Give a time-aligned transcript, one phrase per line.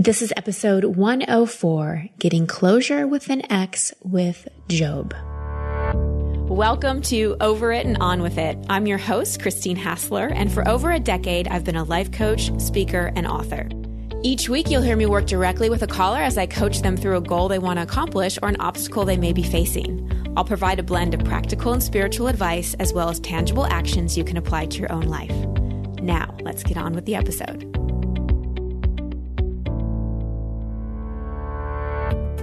[0.00, 5.12] This is episode 104 Getting Closure with an Ex with Job.
[6.48, 8.64] Welcome to Over It and On With It.
[8.70, 12.56] I'm your host, Christine Hassler, and for over a decade, I've been a life coach,
[12.60, 13.68] speaker, and author.
[14.22, 17.16] Each week, you'll hear me work directly with a caller as I coach them through
[17.16, 20.32] a goal they want to accomplish or an obstacle they may be facing.
[20.36, 24.22] I'll provide a blend of practical and spiritual advice as well as tangible actions you
[24.22, 25.34] can apply to your own life.
[26.00, 27.77] Now, let's get on with the episode.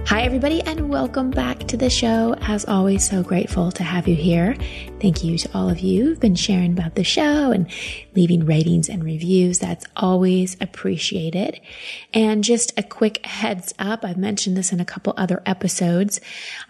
[0.06, 2.36] Hi, everybody, and welcome back to the show.
[2.40, 4.56] As always, so grateful to have you here.
[5.00, 7.68] Thank you to all of you who've been sharing about the show and
[8.14, 9.58] leaving ratings and reviews.
[9.58, 11.60] That's always appreciated.
[12.14, 14.04] And just a quick heads up.
[14.04, 16.20] I've mentioned this in a couple other episodes.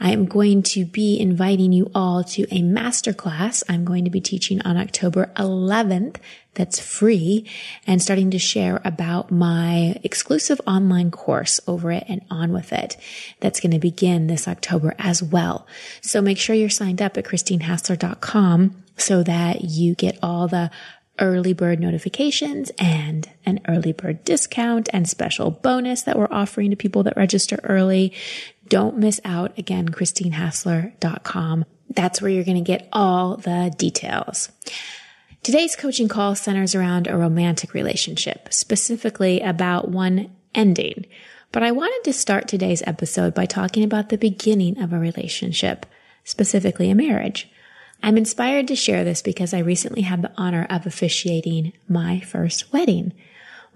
[0.00, 4.22] I am going to be inviting you all to a masterclass I'm going to be
[4.22, 6.16] teaching on October 11th
[6.56, 7.48] that's free
[7.86, 12.96] and starting to share about my exclusive online course over it and on with it.
[13.40, 15.66] That's going to begin this October as well.
[16.00, 20.70] So make sure you're signed up at christinehassler.com so that you get all the
[21.18, 26.76] early bird notifications and an early bird discount and special bonus that we're offering to
[26.76, 28.12] people that register early.
[28.68, 29.56] Don't miss out.
[29.58, 31.64] Again, christinehassler.com.
[31.90, 34.50] That's where you're going to get all the details.
[35.46, 41.06] Today's coaching call centers around a romantic relationship, specifically about one ending.
[41.52, 45.86] But I wanted to start today's episode by talking about the beginning of a relationship,
[46.24, 47.48] specifically a marriage.
[48.02, 52.72] I'm inspired to share this because I recently had the honor of officiating my first
[52.72, 53.12] wedding.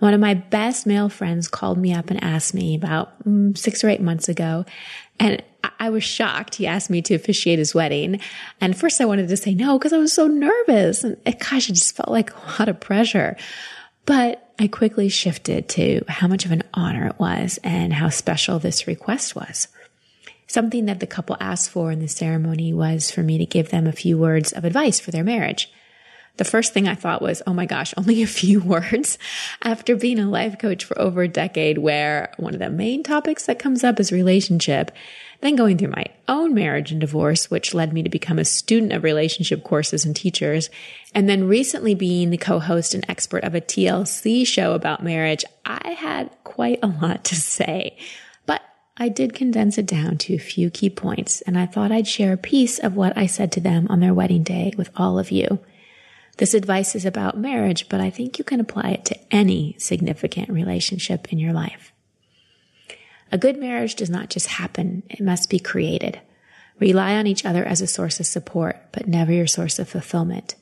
[0.00, 3.84] One of my best male friends called me up and asked me about mm, six
[3.84, 4.64] or eight months ago,
[5.20, 5.40] and
[5.81, 6.56] I was shocked.
[6.56, 8.20] He asked me to officiate his wedding.
[8.61, 11.03] And first I wanted to say no because I was so nervous.
[11.03, 13.36] And it, gosh, it just felt like a lot of pressure.
[14.05, 18.58] But I quickly shifted to how much of an honor it was and how special
[18.58, 19.69] this request was.
[20.47, 23.86] Something that the couple asked for in the ceremony was for me to give them
[23.86, 25.73] a few words of advice for their marriage.
[26.36, 29.19] The first thing I thought was, oh my gosh, only a few words
[29.63, 33.46] after being a life coach for over a decade where one of the main topics
[33.46, 34.90] that comes up is relationship
[35.40, 38.92] then going through my own marriage and divorce, which led me to become a student
[38.92, 40.68] of relationship courses and teachers.
[41.14, 45.92] And then recently being the co-host and expert of a TLC show about marriage, I
[45.92, 47.96] had quite a lot to say.
[48.45, 48.62] But
[48.98, 52.34] I did condense it down to a few key points, and I thought I'd share
[52.34, 55.30] a piece of what I said to them on their wedding day with all of
[55.30, 55.58] you.
[56.36, 60.48] This advice is about marriage, but I think you can apply it to any significant
[60.48, 61.92] relationship in your life.
[63.33, 66.20] A good marriage does not just happen, it must be created.
[66.80, 70.57] Rely on each other as a source of support, but never your source of fulfillment.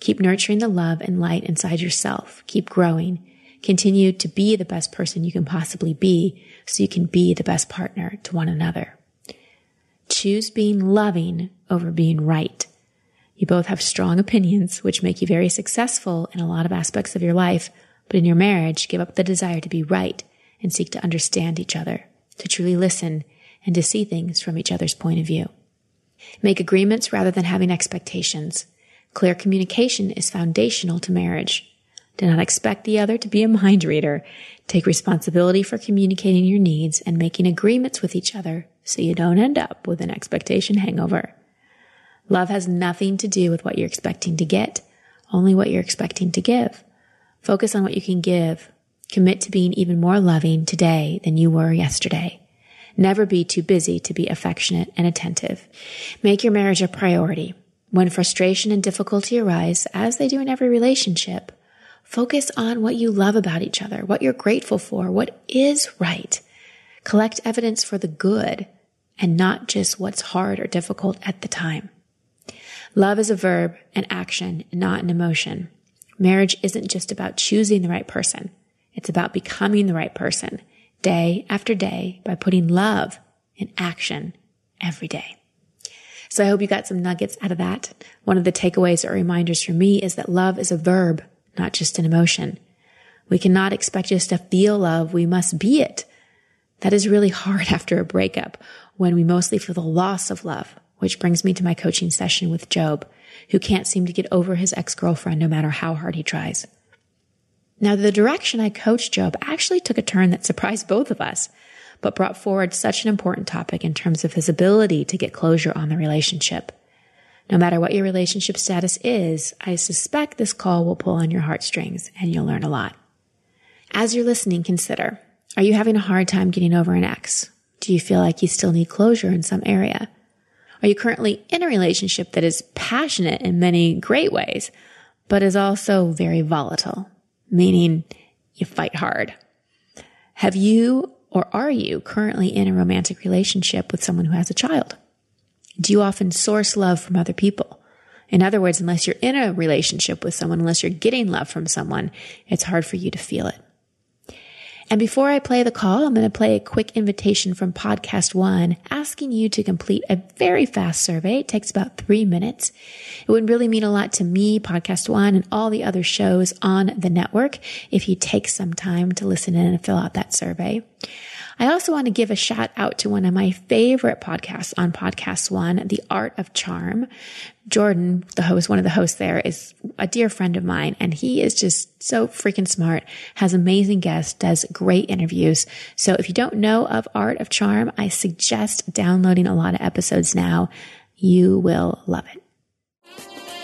[0.00, 2.42] Keep nurturing the love and light inside yourself.
[2.46, 3.22] Keep growing.
[3.62, 7.44] Continue to be the best person you can possibly be so you can be the
[7.44, 8.98] best partner to one another.
[10.08, 12.66] Choose being loving over being right.
[13.36, 17.16] You both have strong opinions, which make you very successful in a lot of aspects
[17.16, 17.70] of your life,
[18.08, 20.22] but in your marriage, give up the desire to be right
[20.62, 22.06] and seek to understand each other
[22.38, 23.24] to truly listen
[23.66, 25.48] and to see things from each other's point of view.
[26.42, 28.66] Make agreements rather than having expectations.
[29.12, 31.70] Clear communication is foundational to marriage.
[32.16, 34.24] Do not expect the other to be a mind reader.
[34.66, 39.38] Take responsibility for communicating your needs and making agreements with each other so you don't
[39.38, 41.34] end up with an expectation hangover.
[42.28, 44.80] Love has nothing to do with what you're expecting to get,
[45.32, 46.84] only what you're expecting to give.
[47.42, 48.68] Focus on what you can give
[49.14, 52.40] Commit to being even more loving today than you were yesterday.
[52.96, 55.68] Never be too busy to be affectionate and attentive.
[56.24, 57.54] Make your marriage a priority.
[57.92, 61.52] When frustration and difficulty arise, as they do in every relationship,
[62.02, 66.40] focus on what you love about each other, what you're grateful for, what is right.
[67.04, 68.66] Collect evidence for the good
[69.16, 71.88] and not just what's hard or difficult at the time.
[72.96, 75.68] Love is a verb, an action, not an emotion.
[76.18, 78.50] Marriage isn't just about choosing the right person.
[78.94, 80.60] It's about becoming the right person
[81.02, 83.18] day after day by putting love
[83.56, 84.34] in action
[84.80, 85.36] every day.
[86.28, 87.92] So I hope you got some nuggets out of that.
[88.24, 91.22] One of the takeaways or reminders for me is that love is a verb,
[91.56, 92.58] not just an emotion.
[93.28, 95.12] We cannot expect just to feel love.
[95.12, 96.04] We must be it.
[96.80, 98.58] That is really hard after a breakup
[98.96, 102.50] when we mostly feel the loss of love, which brings me to my coaching session
[102.50, 103.06] with Job,
[103.50, 106.66] who can't seem to get over his ex-girlfriend no matter how hard he tries.
[107.84, 111.50] Now, the direction I coached Job actually took a turn that surprised both of us,
[112.00, 115.70] but brought forward such an important topic in terms of his ability to get closure
[115.76, 116.72] on the relationship.
[117.50, 121.42] No matter what your relationship status is, I suspect this call will pull on your
[121.42, 122.96] heartstrings and you'll learn a lot.
[123.92, 125.20] As you're listening, consider,
[125.54, 127.50] Are you having a hard time getting over an ex?
[127.80, 130.08] Do you feel like you still need closure in some area?
[130.80, 134.70] Are you currently in a relationship that is passionate in many great ways,
[135.28, 137.10] but is also very volatile,
[137.50, 138.04] meaning
[138.54, 139.34] you fight hard?
[140.34, 144.54] Have you or are you currently in a romantic relationship with someone who has a
[144.54, 144.96] child?
[145.80, 147.80] Do you often source love from other people?
[148.28, 151.66] In other words, unless you're in a relationship with someone, unless you're getting love from
[151.66, 152.10] someone,
[152.48, 153.58] it's hard for you to feel it.
[154.90, 158.34] And before I play the call, I'm going to play a quick invitation from podcast
[158.34, 161.38] one asking you to complete a very fast survey.
[161.38, 162.70] It takes about three minutes.
[163.26, 166.52] It would really mean a lot to me, podcast one and all the other shows
[166.60, 167.58] on the network
[167.90, 170.82] if you take some time to listen in and fill out that survey.
[171.58, 174.92] I also want to give a shout out to one of my favorite podcasts on
[174.92, 177.06] Podcast One, The Art of Charm.
[177.66, 181.14] Jordan, the host, one of the hosts there is a dear friend of mine and
[181.14, 183.04] he is just so freaking smart,
[183.36, 185.66] has amazing guests, does great interviews.
[185.96, 189.80] So if you don't know of Art of Charm, I suggest downloading a lot of
[189.80, 190.68] episodes now.
[191.16, 192.43] You will love it.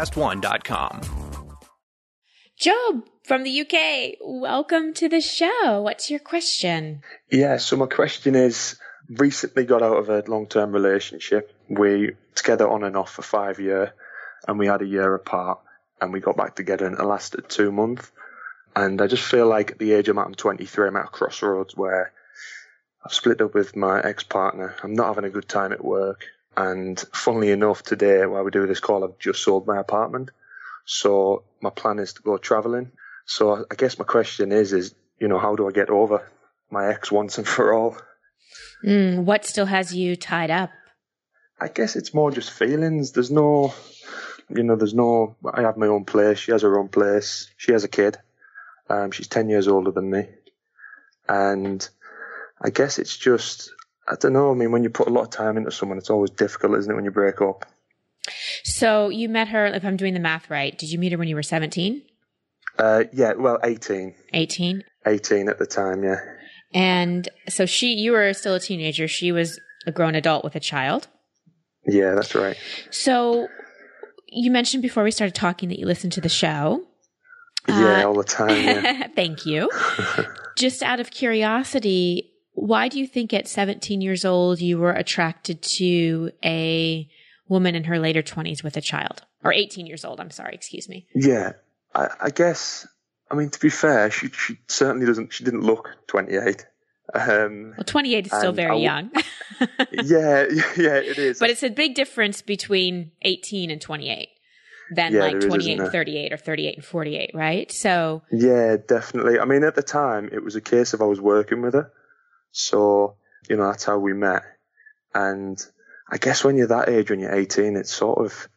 [0.00, 1.00] podcastone.com.
[2.58, 5.80] Job from the UK, welcome to the show.
[5.82, 7.02] What's your question?
[7.30, 11.54] Yeah, so my question is recently got out of a long term relationship.
[11.68, 13.94] We together on and off for five year
[14.46, 15.60] and we had a year apart
[16.00, 18.10] and we got back together and it lasted two months.
[18.76, 21.08] And I just feel like at the age I'm at, I'm 23, I'm at a
[21.08, 22.12] crossroads where
[23.04, 24.76] I've split up with my ex partner.
[24.82, 26.26] I'm not having a good time at work.
[26.60, 30.30] And funnily enough, today while we do this call, I've just sold my apartment.
[30.84, 32.92] So my plan is to go traveling.
[33.24, 36.30] So I guess my question is, is, you know, how do I get over
[36.70, 37.96] my ex once and for all?
[38.84, 40.70] Mm, what still has you tied up?
[41.58, 43.12] I guess it's more just feelings.
[43.12, 43.72] There's no,
[44.54, 46.40] you know, there's no, I have my own place.
[46.40, 47.50] She has her own place.
[47.56, 48.18] She has a kid.
[48.90, 50.26] Um, she's 10 years older than me.
[51.26, 51.88] And
[52.60, 53.70] I guess it's just,
[54.08, 54.50] I don't know.
[54.50, 56.90] I mean, when you put a lot of time into someone, it's always difficult, isn't
[56.90, 57.66] it, when you break up?
[58.64, 61.28] So you met her, if I'm doing the math right, did you meet her when
[61.28, 62.02] you were 17?
[62.78, 64.14] Uh, yeah, well, 18.
[64.32, 64.84] 18?
[65.06, 66.16] 18 at the time, yeah.
[66.72, 69.08] And so she, you were still a teenager.
[69.08, 71.08] She was a grown adult with a child.
[71.86, 72.56] Yeah, that's right.
[72.90, 73.48] So
[74.28, 76.84] you mentioned before we started talking that you listened to the show.
[77.68, 78.64] Yeah, uh, all the time.
[78.64, 79.08] Yeah.
[79.14, 79.70] thank you.
[80.56, 82.29] Just out of curiosity,
[82.60, 87.08] why do you think at 17 years old you were attracted to a
[87.48, 89.22] woman in her later 20s with a child?
[89.42, 91.06] Or 18 years old, I'm sorry, excuse me.
[91.14, 91.52] Yeah,
[91.94, 92.86] I, I guess,
[93.30, 96.66] I mean, to be fair, she, she certainly doesn't, she didn't look 28.
[97.14, 99.10] Um, well, 28 is still very young.
[99.92, 100.44] yeah,
[100.76, 101.38] yeah, it is.
[101.38, 104.28] But it's a big difference between 18 and 28
[104.94, 107.72] than yeah, like 28 is, and 38 or 38 and 48, right?
[107.72, 108.22] So.
[108.30, 109.38] Yeah, definitely.
[109.38, 111.92] I mean, at the time, it was a case of I was working with her.
[112.52, 113.16] So,
[113.48, 114.42] you know, that's how we met.
[115.14, 115.60] And
[116.08, 118.48] I guess when you're that age, when you're 18, it's sort of,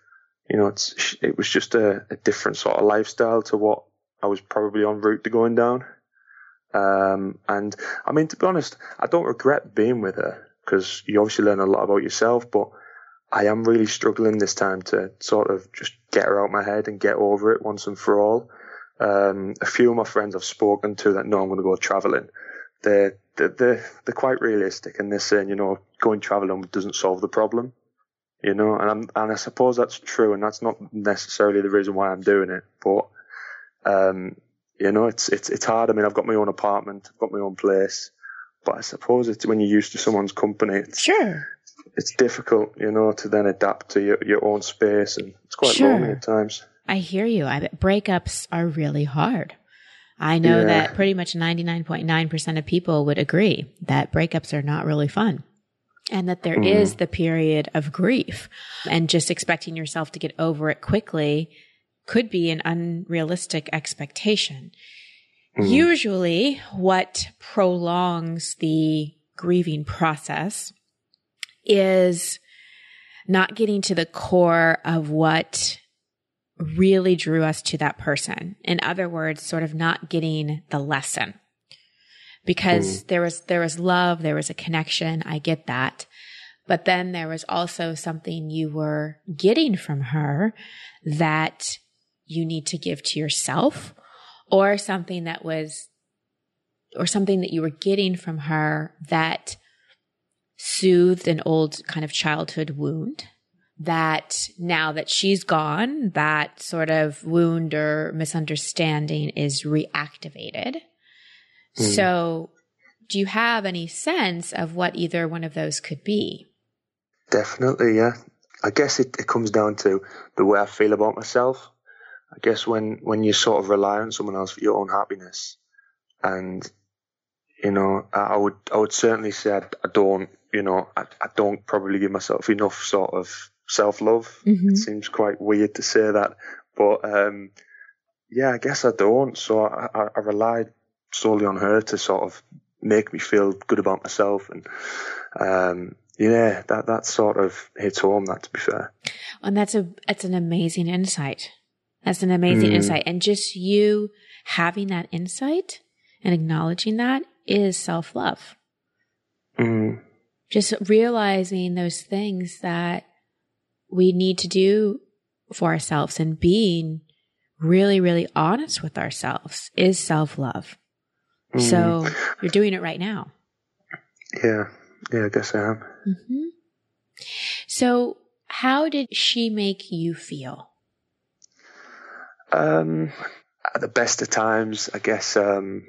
[0.49, 3.83] you know, it's, it was just a, a different sort of lifestyle to what
[4.21, 5.85] I was probably on route to going down.
[6.73, 7.75] Um, and
[8.05, 11.59] I mean, to be honest, I don't regret being with her because you obviously learn
[11.59, 12.69] a lot about yourself, but
[13.31, 16.63] I am really struggling this time to sort of just get her out of my
[16.63, 18.49] head and get over it once and for all.
[18.99, 21.75] Um, a few of my friends I've spoken to that know I'm going to go
[21.75, 22.29] traveling,
[22.83, 27.27] they're, they're, they're quite realistic and they're saying, you know, going traveling doesn't solve the
[27.27, 27.73] problem.
[28.43, 31.93] You know, and I'm, and I suppose that's true, and that's not necessarily the reason
[31.93, 32.63] why I'm doing it.
[32.83, 33.07] But,
[33.85, 34.35] um,
[34.77, 35.89] you know, it's it's it's hard.
[35.89, 38.11] I mean, I've got my own apartment, I've got my own place,
[38.65, 40.75] but I suppose it's when you're used to someone's company.
[40.75, 41.47] It's, sure.
[41.95, 45.75] It's difficult, you know, to then adapt to your your own space, and it's quite
[45.75, 45.93] sure.
[45.93, 46.65] lonely at times.
[46.85, 47.45] I hear you.
[47.45, 49.55] I breakups are really hard.
[50.23, 50.65] I know yeah.
[50.67, 55.43] that pretty much 99.9% of people would agree that breakups are not really fun
[56.09, 56.65] and that there mm.
[56.65, 58.47] is the period of grief
[58.89, 61.49] and just expecting yourself to get over it quickly
[62.05, 64.71] could be an unrealistic expectation.
[65.59, 65.69] Mm.
[65.69, 70.71] Usually what prolongs the grieving process
[71.65, 72.39] is
[73.27, 75.79] not getting to the core of what
[76.63, 78.55] really drew us to that person.
[78.63, 81.35] In other words, sort of not getting the lesson.
[82.45, 83.07] because mm.
[83.07, 85.23] there was, there was love, there was a connection.
[85.25, 86.05] I get that.
[86.67, 90.53] But then there was also something you were getting from her
[91.03, 91.77] that
[92.25, 93.93] you need to give to yourself
[94.49, 95.89] or something that was,
[96.95, 99.57] or something that you were getting from her that
[100.57, 103.25] soothed an old kind of childhood wound
[103.83, 110.77] that now that she's gone, that sort of wound or misunderstanding is reactivated.
[111.77, 111.95] Mm.
[111.95, 112.49] So,
[113.09, 116.47] do you have any sense of what either one of those could be?
[117.29, 118.13] Definitely, yeah.
[118.63, 120.01] I guess it, it comes down to
[120.37, 121.69] the way I feel about myself.
[122.33, 125.57] I guess when, when you sort of rely on someone else for your own happiness,
[126.23, 126.67] and
[127.63, 131.27] you know, I would I would certainly say I, I don't, you know, I, I
[131.35, 134.41] don't probably give myself enough sort of self love.
[134.45, 134.69] Mm-hmm.
[134.69, 136.37] It seems quite weird to say that,
[136.75, 137.51] but um,
[138.29, 139.37] yeah, I guess I don't.
[139.37, 140.73] So I, I, I relied
[141.11, 142.41] solely on her to sort of
[142.81, 144.67] make me feel good about myself, and
[145.39, 148.25] um, yeah, that that sort of hits home.
[148.25, 148.93] That to be fair,
[149.41, 151.51] and that's a that's an amazing insight.
[152.03, 152.75] That's an amazing mm.
[152.75, 154.09] insight, and just you
[154.45, 155.79] having that insight
[156.23, 158.55] and acknowledging that is self love.
[159.57, 160.01] Mm.
[160.49, 163.05] Just realizing those things that
[163.93, 164.99] we need to do
[165.53, 167.01] for ourselves and being
[167.59, 170.77] really, really honest with ourselves is self love.
[171.53, 171.61] Mm.
[171.61, 172.07] So
[172.41, 173.31] you're doing it right now.
[174.43, 174.65] Yeah.
[175.11, 175.83] Yeah, I guess I am.
[176.07, 176.43] Mm-hmm.
[177.67, 180.69] So, how did she make you feel?
[182.51, 183.11] Um,
[183.73, 185.35] at the best of times, I guess.
[185.35, 185.83] Um,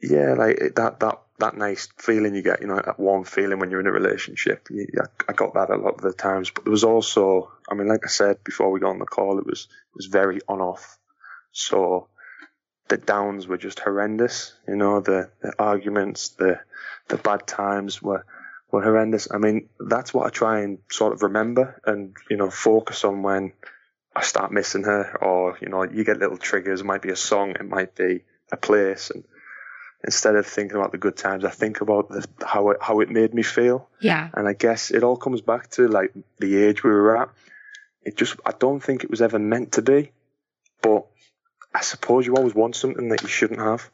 [0.00, 3.70] yeah, like that that that nice feeling you get, you know, that warm feeling when
[3.70, 4.68] you're in a relationship.
[4.70, 7.88] Yeah, I got that a lot of the times, but there was also, I mean,
[7.88, 10.60] like I said before we got on the call, it was it was very on
[10.60, 10.98] off.
[11.52, 12.08] So
[12.88, 14.54] the downs were just horrendous.
[14.68, 16.60] You know, the, the arguments, the
[17.08, 18.24] the bad times were
[18.70, 19.28] were horrendous.
[19.30, 23.22] I mean, that's what I try and sort of remember and you know focus on
[23.22, 23.52] when
[24.14, 26.80] I start missing her, or you know, you get little triggers.
[26.80, 28.22] It might be a song, it might be
[28.52, 29.24] a place, and
[30.04, 33.10] instead of thinking about the good times, I think about the, how it how it
[33.10, 33.88] made me feel.
[34.00, 34.28] Yeah.
[34.34, 37.30] And I guess it all comes back to like the age we were at.
[38.02, 40.12] It just I don't think it was ever meant to be,
[40.82, 41.06] but
[41.74, 43.90] I suppose you always want something that you shouldn't have.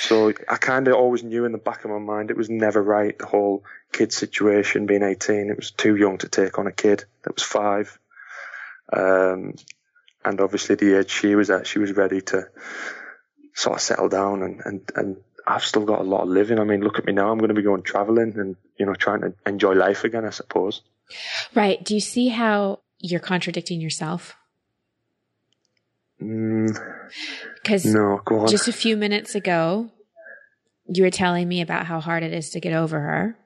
[0.00, 2.82] So I kind of always knew in the back of my mind it was never
[2.82, 3.16] right.
[3.16, 7.04] The whole kid situation, being 18, it was too young to take on a kid
[7.22, 7.96] that was five.
[8.92, 9.54] Um,
[10.24, 12.48] and obviously the age she was at, she was ready to
[13.54, 15.16] sort of settle down and, and, and
[15.50, 16.60] I've still got a lot of living.
[16.60, 17.30] I mean, look at me now.
[17.30, 20.30] I'm going to be going traveling and, you know, trying to enjoy life again, I
[20.30, 20.82] suppose.
[21.54, 21.82] Right.
[21.84, 24.36] Do you see how you're contradicting yourself?
[26.18, 29.90] Because mm, no, just a few minutes ago,
[30.86, 33.36] you were telling me about how hard it is to get over her.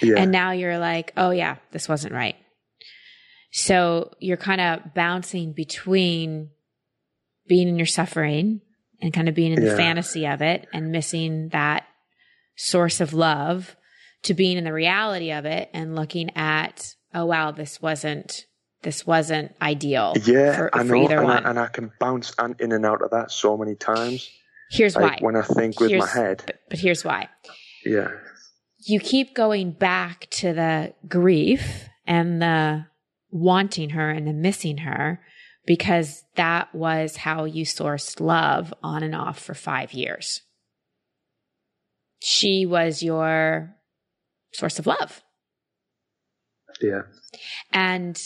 [0.00, 0.16] Yeah.
[0.16, 2.36] And now you're like, oh, yeah, this wasn't right.
[3.50, 6.50] So you're kind of bouncing between
[7.46, 8.62] being in your suffering
[9.02, 9.70] and kind of being in yeah.
[9.70, 11.84] the fantasy of it and missing that
[12.56, 13.76] source of love
[14.22, 18.46] to being in the reality of it and looking at, oh wow, this wasn't
[18.82, 20.14] this wasn't ideal.
[20.24, 23.30] Yeah, for, I know, and I, and, I, can bounce in and out of that
[23.30, 24.28] so many times.
[24.70, 25.26] Here's like why.
[25.26, 26.42] When I think with here's, my head.
[26.46, 27.28] But, but here's why.
[27.84, 28.08] Yeah.
[28.84, 32.86] You keep going back to the grief and the
[33.30, 35.20] wanting her and the missing her
[35.66, 40.42] because that was how you sourced love on and off for five years.
[42.20, 43.74] She was your
[44.52, 45.22] source of love.
[46.80, 47.02] Yeah.
[47.72, 48.18] And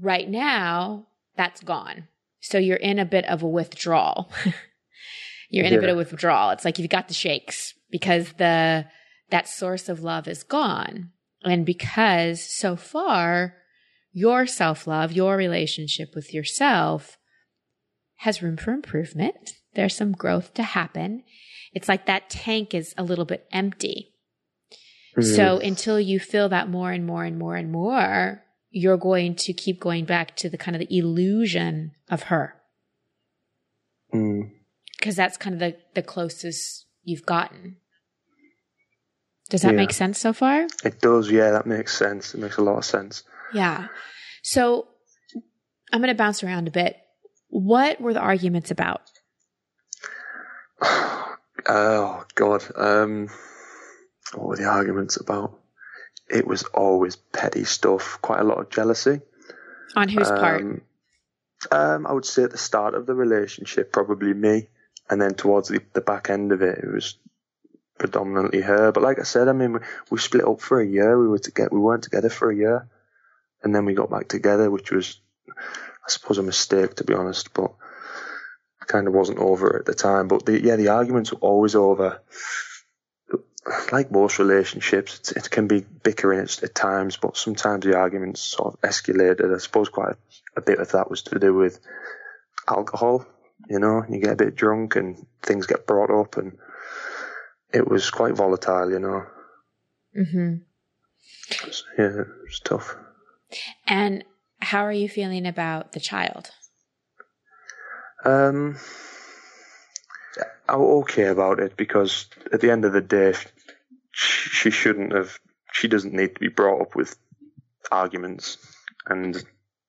[0.00, 2.08] right now, that's gone.
[2.40, 4.30] So you're in a bit of a withdrawal.
[5.50, 5.78] you're in yeah.
[5.78, 6.50] a bit of withdrawal.
[6.50, 8.86] It's like you've got the shakes because the
[9.30, 11.10] that source of love is gone.
[11.42, 13.54] And because so far
[14.14, 17.18] your self love, your relationship with yourself
[18.18, 19.54] has room for improvement.
[19.74, 21.24] There's some growth to happen.
[21.74, 24.12] It's like that tank is a little bit empty.
[25.16, 25.34] Mm-hmm.
[25.34, 29.52] So until you feel that more and more and more and more, you're going to
[29.52, 32.54] keep going back to the kind of the illusion of her.
[34.14, 34.52] Mm.
[34.96, 37.76] Because that's kind of the, the closest you've gotten.
[39.50, 39.78] Does that yeah.
[39.78, 40.66] make sense so far?
[40.84, 42.34] It does, yeah, that makes sense.
[42.34, 43.24] It makes a lot of sense.
[43.54, 43.88] Yeah.
[44.42, 44.88] So
[45.92, 46.96] I'm going to bounce around a bit.
[47.48, 49.02] What were the arguments about?
[51.66, 52.62] Oh God.
[52.76, 53.30] Um,
[54.34, 55.58] what were the arguments about?
[56.28, 58.18] It was always petty stuff.
[58.20, 59.22] Quite a lot of jealousy.
[59.96, 60.62] On whose um, part?
[61.70, 64.68] Um, I would say at the start of the relationship, probably me,
[65.08, 67.16] and then towards the, the back end of it, it was
[67.98, 68.92] predominantly her.
[68.92, 69.78] But like I said, I mean, we,
[70.10, 71.18] we split up for a year.
[71.18, 72.88] We were to get, we weren't together for a year,
[73.64, 75.18] and then we got back together, which was,
[75.48, 77.52] I suppose, a mistake to be honest.
[77.54, 77.72] But
[78.80, 80.28] I kind of wasn't over at the time.
[80.28, 82.22] But the, yeah, the arguments were always over.
[83.90, 88.74] Like most relationships, it can be bickering at, at times, but sometimes the arguments sort
[88.74, 89.54] of escalated.
[89.54, 90.16] I suppose quite a,
[90.58, 91.80] a bit of that was to do with
[92.68, 93.26] alcohol.
[93.70, 96.58] You know, you get a bit drunk and things get brought up, and
[97.72, 98.90] it was quite volatile.
[98.90, 99.26] You know.
[100.14, 100.54] Mm-hmm.
[101.98, 102.96] Yeah, it was tough.
[103.86, 104.24] And
[104.60, 106.50] how are you feeling about the child?
[108.24, 108.76] Um,
[110.68, 113.34] I'm okay about it because at the end of the day,
[114.12, 115.38] she shouldn't have.
[115.72, 117.16] She doesn't need to be brought up with
[117.90, 118.58] arguments,
[119.06, 119.42] and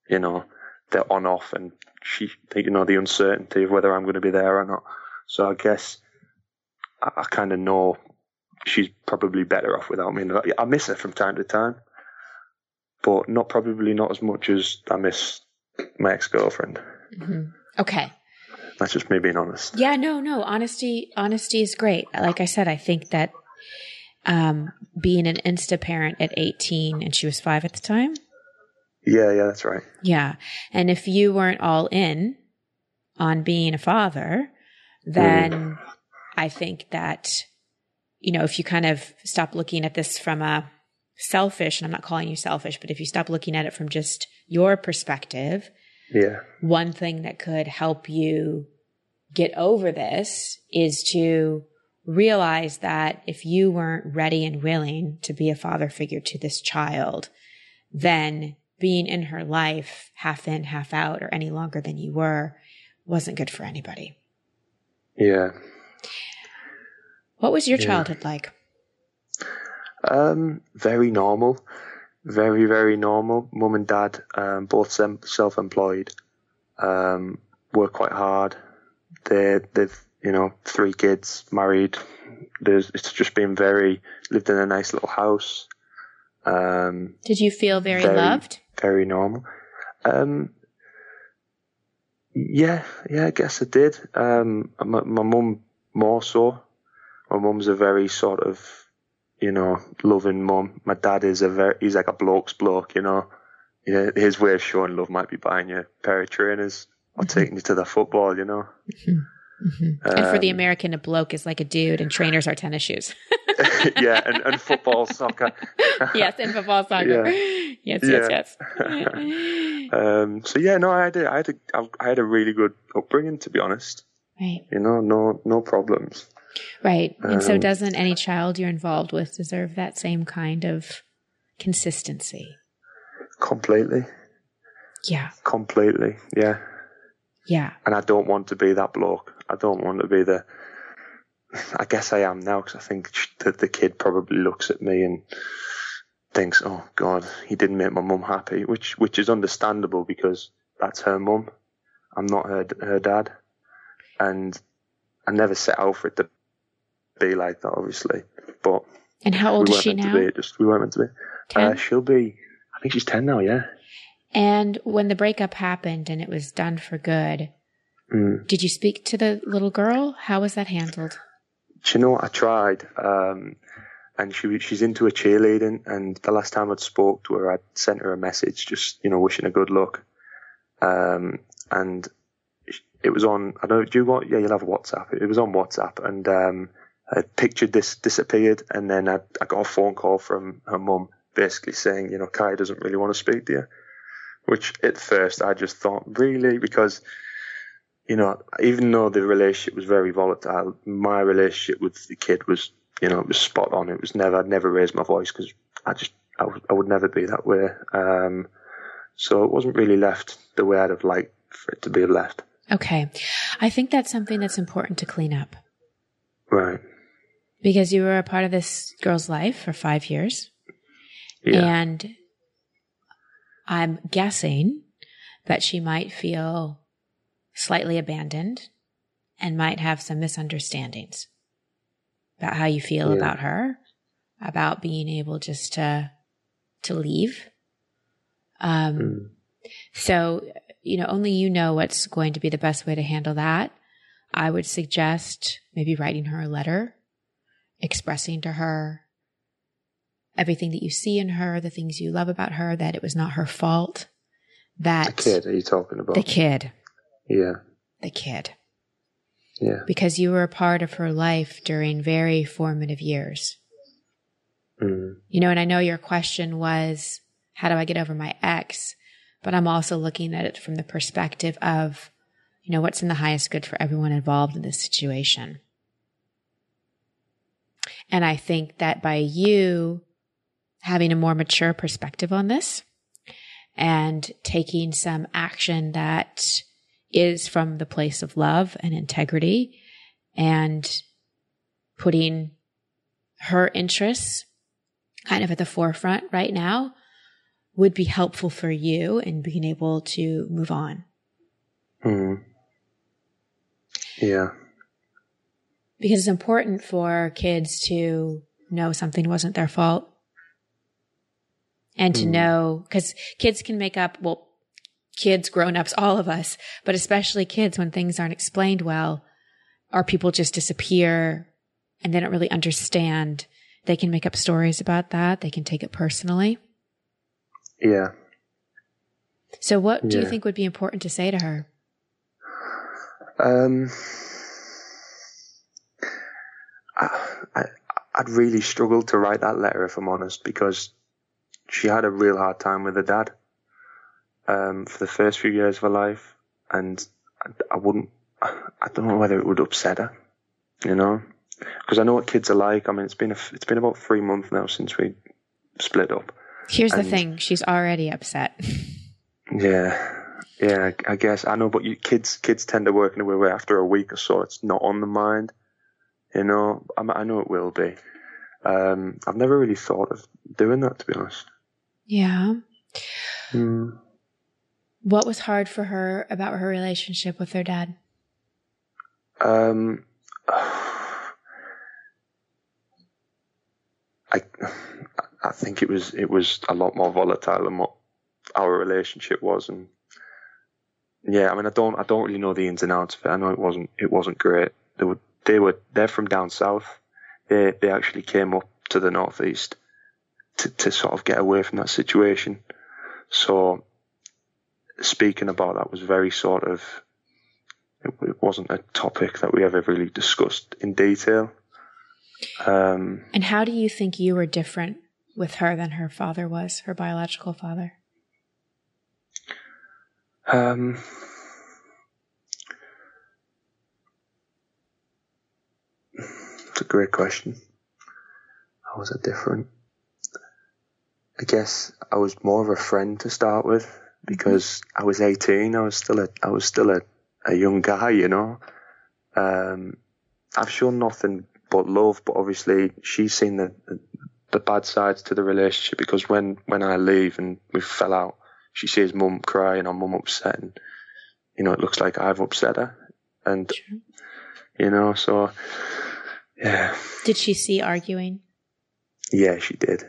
[0.09, 0.43] you know
[0.91, 1.71] they're on off, and
[2.03, 4.83] she, you know, the uncertainty of whether I'm going to be there or not.
[5.27, 5.97] So I guess
[7.01, 7.97] I, I kind of know
[8.65, 10.23] she's probably better off without me.
[10.57, 11.75] I miss her from time to time,
[13.05, 15.39] but not probably not as much as I miss
[15.99, 16.79] my ex girlfriend.
[17.15, 17.43] Mm-hmm.
[17.79, 18.11] Okay.
[18.79, 19.77] That's just me being honest.
[19.77, 20.41] Yeah, no, no.
[20.41, 22.07] Honesty, honesty is great.
[22.13, 23.31] Like I said, I think that
[24.25, 28.15] um, being an insta parent at 18 and she was five at the time.
[29.05, 29.83] Yeah, yeah, that's right.
[30.01, 30.35] Yeah.
[30.73, 32.35] And if you weren't all in
[33.19, 34.49] on being a father,
[35.05, 35.77] then mm.
[36.35, 37.43] I think that,
[38.19, 40.69] you know, if you kind of stop looking at this from a
[41.17, 43.89] selfish, and I'm not calling you selfish, but if you stop looking at it from
[43.89, 45.69] just your perspective,
[46.13, 46.41] yeah.
[46.61, 48.67] One thing that could help you
[49.33, 51.63] get over this is to
[52.05, 56.61] realize that if you weren't ready and willing to be a father figure to this
[56.61, 57.29] child,
[57.91, 62.55] then being in her life half in, half out, or any longer than you were
[63.05, 64.17] wasn't good for anybody.
[65.17, 65.51] Yeah.
[67.37, 67.85] What was your yeah.
[67.85, 68.51] childhood like?
[70.07, 71.59] Um, very normal
[72.25, 73.47] very very normal.
[73.53, 76.11] Mum and dad, um, both self-employed,
[76.79, 77.37] um,
[77.73, 78.55] work quite hard.
[79.25, 81.97] They they've you know three kids, married.
[82.59, 85.67] There's it's just been very lived in a nice little house.
[86.45, 88.59] Um, Did you feel very, very loved?
[88.81, 89.45] Very normal.
[90.03, 90.51] Um,
[92.33, 93.97] yeah, yeah, I guess I did.
[94.13, 95.61] Um, my, my mum
[95.93, 96.59] more so.
[97.29, 98.84] My mum's a very sort of
[99.39, 100.81] you know, loving mum.
[100.85, 103.27] My dad is a very, he's like a bloke's bloke, you know.
[103.85, 107.23] Yeah, his way of showing love might be buying you a pair of trainers or
[107.23, 107.39] mm-hmm.
[107.39, 108.65] taking you to the football, you know.
[108.91, 109.67] Mm-hmm.
[109.67, 110.07] Mm-hmm.
[110.07, 112.55] Um, and for the um, American, a bloke is like a dude, and trainers are
[112.55, 113.13] tennis shoes.
[114.01, 115.51] yeah, and, and football, soccer.
[116.15, 117.25] yes, and football, soccer.
[117.27, 117.75] Yeah.
[117.83, 118.27] Yes, yeah.
[118.29, 119.93] yes, yes.
[119.93, 122.73] um, so yeah, no, I had a, I had a, I had a really good
[122.95, 124.03] upbringing, to be honest.
[124.39, 124.65] Right.
[124.71, 126.27] You know, no, no problems.
[126.83, 127.15] Right.
[127.21, 131.03] And um, so doesn't any child you're involved with deserve that same kind of
[131.59, 132.55] consistency?
[133.39, 134.05] Completely.
[135.03, 135.31] Yeah.
[135.43, 136.17] Completely.
[136.35, 136.59] Yeah.
[137.47, 137.73] Yeah.
[137.85, 139.33] And I don't want to be that bloke.
[139.49, 140.45] I don't want to be the.
[141.77, 145.03] I guess I am now because I think that the kid probably looks at me
[145.03, 145.21] and
[146.33, 151.01] thinks, "Oh God, he didn't make my mum happy," which which is understandable because that's
[151.01, 151.49] her mum.
[152.17, 153.31] I'm not her her dad,
[154.19, 154.59] and
[155.27, 156.29] I never set out for it to
[157.19, 158.23] be like that, obviously.
[158.63, 158.83] But
[159.23, 160.13] and how old we is she now?
[160.13, 161.05] Be, just we weren't meant to be.
[161.55, 162.37] Uh, she'll be.
[162.75, 163.39] I think she's ten now.
[163.39, 163.63] Yeah.
[164.33, 167.49] And when the breakup happened and it was done for good,
[168.13, 168.45] mm.
[168.47, 170.15] did you speak to the little girl?
[170.19, 171.17] How was that handled?
[171.83, 172.23] Do you know what?
[172.23, 172.85] I tried.
[172.97, 173.55] Um,
[174.17, 175.83] and she she's into a cheerleading.
[175.85, 179.09] And the last time I'd spoke to her, I'd sent her a message, just you
[179.09, 180.03] know, wishing her good luck.
[180.81, 181.39] Um,
[181.71, 182.07] and
[183.03, 183.53] it was on.
[183.61, 183.89] I don't.
[183.89, 184.29] Do you want?
[184.29, 185.13] Yeah, you'll have WhatsApp.
[185.13, 186.69] It was on WhatsApp, and um,
[187.11, 191.09] a picture dis- disappeared, and then I, I got a phone call from her mum,
[191.33, 193.67] basically saying, you know, Kai doesn't really want to speak to you.
[194.45, 197.01] Which at first I just thought, really, because
[198.07, 202.71] you know, even though the relationship was very volatile, my relationship with the kid was,
[203.01, 203.89] you know, it was spot on.
[203.89, 205.51] It was never, I'd never raised my voice because
[205.85, 207.67] I just, I, w- I would never be that way.
[207.93, 208.47] Um,
[209.15, 212.43] so it wasn't really left the way I'd have liked for it to be left.
[212.71, 213.09] Okay.
[213.59, 215.55] I think that's something that's important to clean up.
[216.51, 216.79] Right.
[217.65, 220.51] Because you were a part of this girl's life for five years.
[221.43, 221.65] Yeah.
[221.65, 222.15] And
[223.67, 224.83] I'm guessing
[225.47, 226.79] that she might feel
[227.55, 228.69] slightly abandoned
[229.39, 231.27] and might have some misunderstandings
[232.37, 233.15] about how you feel yeah.
[233.15, 233.79] about her,
[234.39, 236.11] about being able just to
[236.83, 237.49] to leave.
[238.61, 239.29] Um, mm.
[239.91, 240.45] So
[240.83, 243.71] you know, only you know what's going to be the best way to handle that.
[244.31, 246.93] I would suggest maybe writing her a letter
[247.79, 249.01] expressing to her
[250.37, 253.15] everything that you see in her, the things you love about her, that it was
[253.15, 254.07] not her fault.
[254.77, 256.15] That the kid, are you talking about?
[256.15, 256.71] The kid.
[257.29, 257.53] Yeah.
[258.01, 258.51] The kid.
[259.61, 259.79] Yeah.
[259.87, 263.57] Because you were a part of her life during very formative years.
[264.81, 265.15] Mm.
[265.29, 267.21] You know, and I know your question was,
[267.53, 268.95] how do I get over my ex?
[269.41, 272.11] But I'm also looking at it from the perspective of,
[272.63, 275.59] you know, what's in the highest good for everyone involved in this situation.
[278.09, 280.01] And I think that by you
[280.81, 282.83] having a more mature perspective on this
[283.75, 286.45] and taking some action that
[287.11, 289.79] is from the place of love and integrity
[290.35, 291.01] and
[291.97, 292.51] putting
[293.39, 294.45] her interests
[295.25, 296.93] kind of at the forefront right now
[297.75, 301.03] would be helpful for you in being able to move on.
[302.03, 302.43] Mm.
[304.21, 304.49] Yeah.
[305.99, 310.09] Because it's important for kids to know something wasn't their fault
[311.97, 312.31] and to mm.
[312.31, 314.47] know, because kids can make up, well,
[315.15, 319.23] kids, grown ups, all of us, but especially kids when things aren't explained well,
[319.93, 321.47] or people just disappear
[322.03, 323.45] and they don't really understand.
[323.85, 325.41] They can make up stories about that.
[325.41, 326.57] They can take it personally.
[327.79, 328.09] Yeah.
[329.61, 331.67] So, what do you think would be important to say to her?
[333.39, 333.89] Um,
[336.95, 337.63] I, I,
[338.15, 340.89] I'd really struggled to write that letter if I'm honest, because
[341.69, 343.31] she had a real hard time with her dad
[344.47, 346.35] um, for the first few years of her life,
[346.71, 347.05] and
[347.43, 348.09] I, I wouldn't.
[348.41, 350.15] I don't know whether it would upset her,
[350.83, 351.21] you know,
[351.81, 352.87] because I know what kids are like.
[352.87, 355.15] I mean, it's been a, it's been about three months now since we
[355.79, 356.31] split up.
[356.69, 358.59] Here's and, the thing: she's already upset.
[359.51, 360.23] Yeah,
[360.59, 360.91] yeah.
[361.07, 363.51] I guess I know, but you, kids kids tend to work in a way where
[363.51, 365.53] after a week or so, it's not on the mind.
[366.35, 367.95] You know, I, I know it will be.
[368.63, 371.45] Um, I've never really thought of doing that, to be honest.
[372.05, 372.55] Yeah.
[373.51, 373.97] Mm.
[375.01, 377.95] What was hard for her about her relationship with her dad?
[379.39, 380.03] Um,
[384.31, 384.41] I,
[385.43, 387.93] I think it was it was a lot more volatile than what
[388.55, 389.87] our relationship was, and
[391.23, 393.29] yeah, I mean, I don't I don't really know the ins and outs of it.
[393.29, 394.71] I know it wasn't it wasn't great.
[394.97, 396.85] They were they were they're from down south.
[397.47, 399.75] They they actually came up to the northeast
[400.57, 402.59] to, to sort of get away from that situation.
[403.29, 403.83] So
[405.01, 406.81] speaking about that was very sort of,
[408.03, 411.51] it, it wasn't a topic that we ever really discussed in detail.
[412.65, 414.97] Um, and how do you think you were different
[415.35, 417.93] with her than her father was, her biological father?
[420.47, 420.99] Um,
[426.75, 427.55] it's a great question.
[428.83, 429.67] How was it different?
[431.39, 433.87] I guess I was more of a friend to start with
[434.25, 435.73] because I was 18.
[435.73, 436.99] I was still a, I was still a,
[437.45, 438.59] a young guy, you know.
[439.37, 439.95] Um,
[440.57, 444.01] I've shown nothing but love, but obviously she's seen the, the,
[444.51, 448.35] the bad sides to the relationship because when, when I leave and we fell out,
[448.73, 450.77] she sees mum crying or mum upset and,
[451.57, 452.97] you know, it looks like I've upset her.
[453.45, 453.97] And, sure.
[454.77, 455.51] you know, so,
[456.57, 456.95] yeah.
[457.25, 458.41] Did she see arguing?
[459.31, 460.03] Yeah, she did.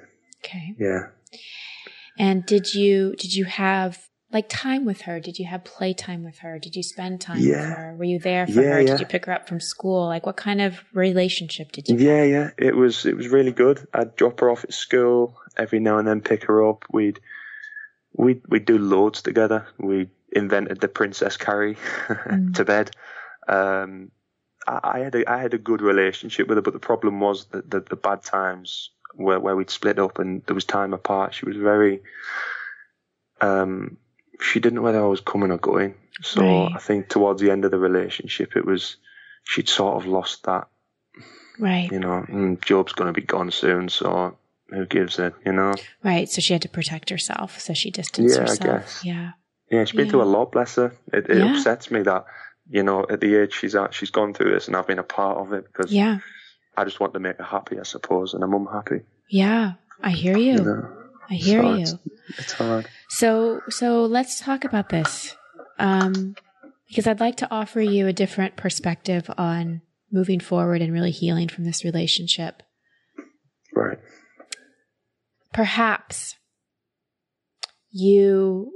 [0.44, 0.74] Okay.
[0.78, 1.08] Yeah.
[2.18, 3.98] And did you did you have
[4.32, 5.20] like time with her?
[5.20, 6.58] Did you have playtime with her?
[6.58, 7.68] Did you spend time yeah.
[7.68, 7.96] with her?
[7.96, 8.80] Were you there for yeah, her?
[8.80, 8.86] Yeah.
[8.92, 10.06] Did you pick her up from school?
[10.06, 12.28] Like what kind of relationship did you Yeah, have?
[12.28, 12.50] yeah.
[12.58, 13.86] It was it was really good.
[13.92, 16.84] I'd drop her off at school every now and then pick her up.
[16.90, 17.20] We'd
[18.14, 19.66] we'd we'd do loads together.
[19.78, 21.74] We invented the princess carry
[22.08, 22.54] mm.
[22.54, 22.90] to bed.
[23.48, 24.10] Um,
[24.66, 27.70] I, had a I had a good relationship with her, but the problem was that
[27.70, 31.34] the, the bad times where, where we'd split up and there was time apart.
[31.34, 32.02] She was very,
[33.40, 33.96] um,
[34.40, 35.94] she didn't know whether I was coming or going.
[36.22, 36.72] So right.
[36.74, 38.96] I think towards the end of the relationship, it was,
[39.44, 40.68] she'd sort of lost that.
[41.58, 41.90] Right.
[41.90, 43.88] You know, and Job's going to be gone soon.
[43.88, 44.36] So
[44.68, 45.74] who gives it, you know?
[46.02, 46.28] Right.
[46.28, 47.60] So she had to protect herself.
[47.60, 48.60] So she distanced yeah, herself.
[48.60, 49.04] I guess.
[49.04, 49.30] Yeah.
[49.70, 49.84] Yeah.
[49.84, 50.10] She's been yeah.
[50.10, 50.94] through a lot, bless her.
[51.12, 51.52] It, it yeah.
[51.52, 52.26] upsets me that,
[52.68, 55.04] you know, at the age she's at, she's gone through this and I've been a
[55.04, 56.18] part of it because yeah.
[56.76, 59.02] I just want to make her happy, I suppose, and her mum happy.
[59.30, 60.52] Yeah, I hear you.
[60.52, 60.92] you know?
[61.28, 61.82] I hear so you.
[61.82, 61.94] It's,
[62.38, 62.88] it's, hard.
[63.08, 65.34] So, so let's talk about this,
[65.78, 66.36] um,
[66.88, 71.48] because I'd like to offer you a different perspective on moving forward and really healing
[71.48, 72.62] from this relationship.
[73.74, 73.98] Right.
[75.52, 76.36] Perhaps
[77.90, 78.72] you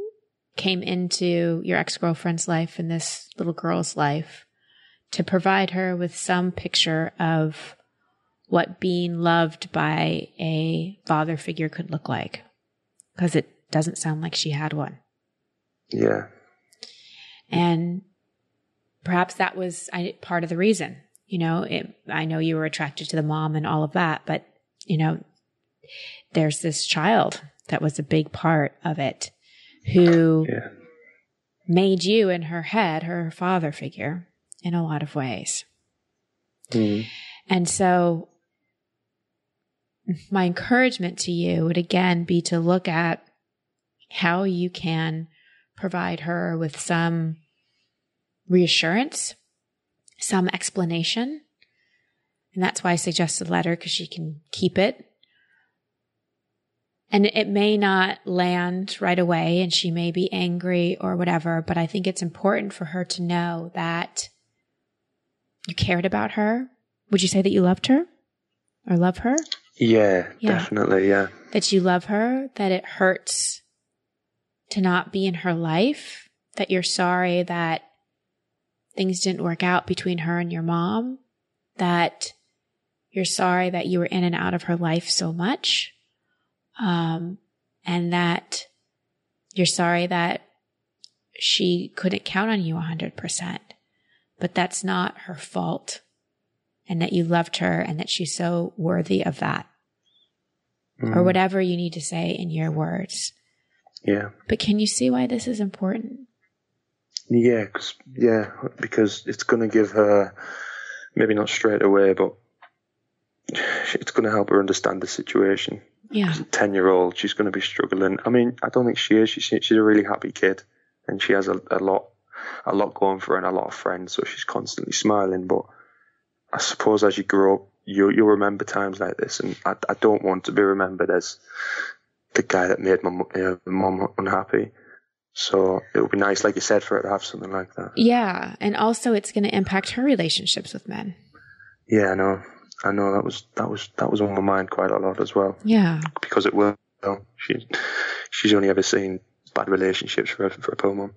[0.56, 4.44] came into your ex girlfriend's life and this little girl's life
[5.12, 7.76] to provide her with some picture of
[8.48, 12.42] what being loved by a father figure could look like
[13.14, 14.98] because it doesn't sound like she had one.
[15.90, 16.26] Yeah.
[17.50, 18.02] And
[19.04, 19.88] perhaps that was
[20.20, 20.96] part of the reason.
[21.26, 24.22] You know, it, I know you were attracted to the mom and all of that,
[24.26, 24.44] but,
[24.84, 25.22] you know,
[26.32, 29.30] there's this child that was a big part of it
[29.93, 30.69] who Yeah.
[31.66, 34.29] made you in her head her father figure
[34.62, 35.64] in a lot of ways.
[36.71, 37.07] Mm.
[37.49, 38.29] And so
[40.31, 43.25] my encouragement to you would again be to look at
[44.11, 45.29] how you can
[45.77, 47.37] provide her with some
[48.49, 49.35] reassurance,
[50.19, 51.43] some explanation.
[52.55, 55.10] And that's why I suggested a letter because she can keep it.
[57.12, 61.77] And it may not land right away and she may be angry or whatever, but
[61.77, 64.29] I think it's important for her to know that
[65.66, 66.68] you cared about her.
[67.11, 68.07] Would you say that you loved her
[68.88, 69.37] or love her?
[69.77, 70.59] Yeah, Yeah.
[70.59, 71.09] definitely.
[71.09, 71.29] Yeah.
[71.53, 73.62] That you love her, that it hurts
[74.70, 77.83] to not be in her life, that you're sorry that
[78.96, 81.18] things didn't work out between her and your mom,
[81.77, 82.35] that
[83.11, 85.92] you're sorry that you were in and out of her life so much,
[86.81, 87.38] um,
[87.85, 88.66] and that
[89.55, 90.43] you're sorry that
[91.38, 93.59] she couldn't count on you 100%.
[94.38, 96.01] But that's not her fault,
[96.88, 99.66] and that you loved her and that she's so worthy of that,
[101.03, 101.25] or Mm.
[101.25, 103.33] whatever you need to say in your words.
[104.03, 104.31] Yeah.
[104.49, 106.21] But can you see why this is important?
[107.29, 110.35] Yeah, cause, yeah, because it's going to give her,
[111.14, 112.35] maybe not straight away, but
[113.95, 115.83] it's going to help her understand the situation.
[116.11, 116.31] Yeah.
[116.31, 118.18] As a 10 year old, she's going to be struggling.
[118.25, 119.31] I mean, I don't think she is.
[119.31, 120.62] She's, she's a really happy kid
[121.07, 122.09] and she has a, a lot,
[122.66, 124.12] a lot going for her and a lot of friends.
[124.12, 125.46] So she's constantly smiling.
[125.46, 125.62] But
[126.53, 129.40] I suppose as you grow up, you, you'll remember times like this.
[129.40, 131.38] And I, I don't want to be remembered as
[132.35, 134.73] the guy that made my uh, mum unhappy.
[135.33, 137.92] So it would be nice, like you said, for her to have something like that.
[137.96, 138.57] Yeah.
[138.61, 141.14] And also, it's going to impact her relationships with men.
[141.88, 142.42] Yeah, I know.
[142.85, 145.35] I know that was that was that was on my mind quite a lot as
[145.35, 146.01] well Yeah.
[146.21, 146.77] because it will.
[147.37, 147.66] She
[148.31, 149.21] she's only ever seen
[149.55, 151.12] bad relationships for for a poor mom.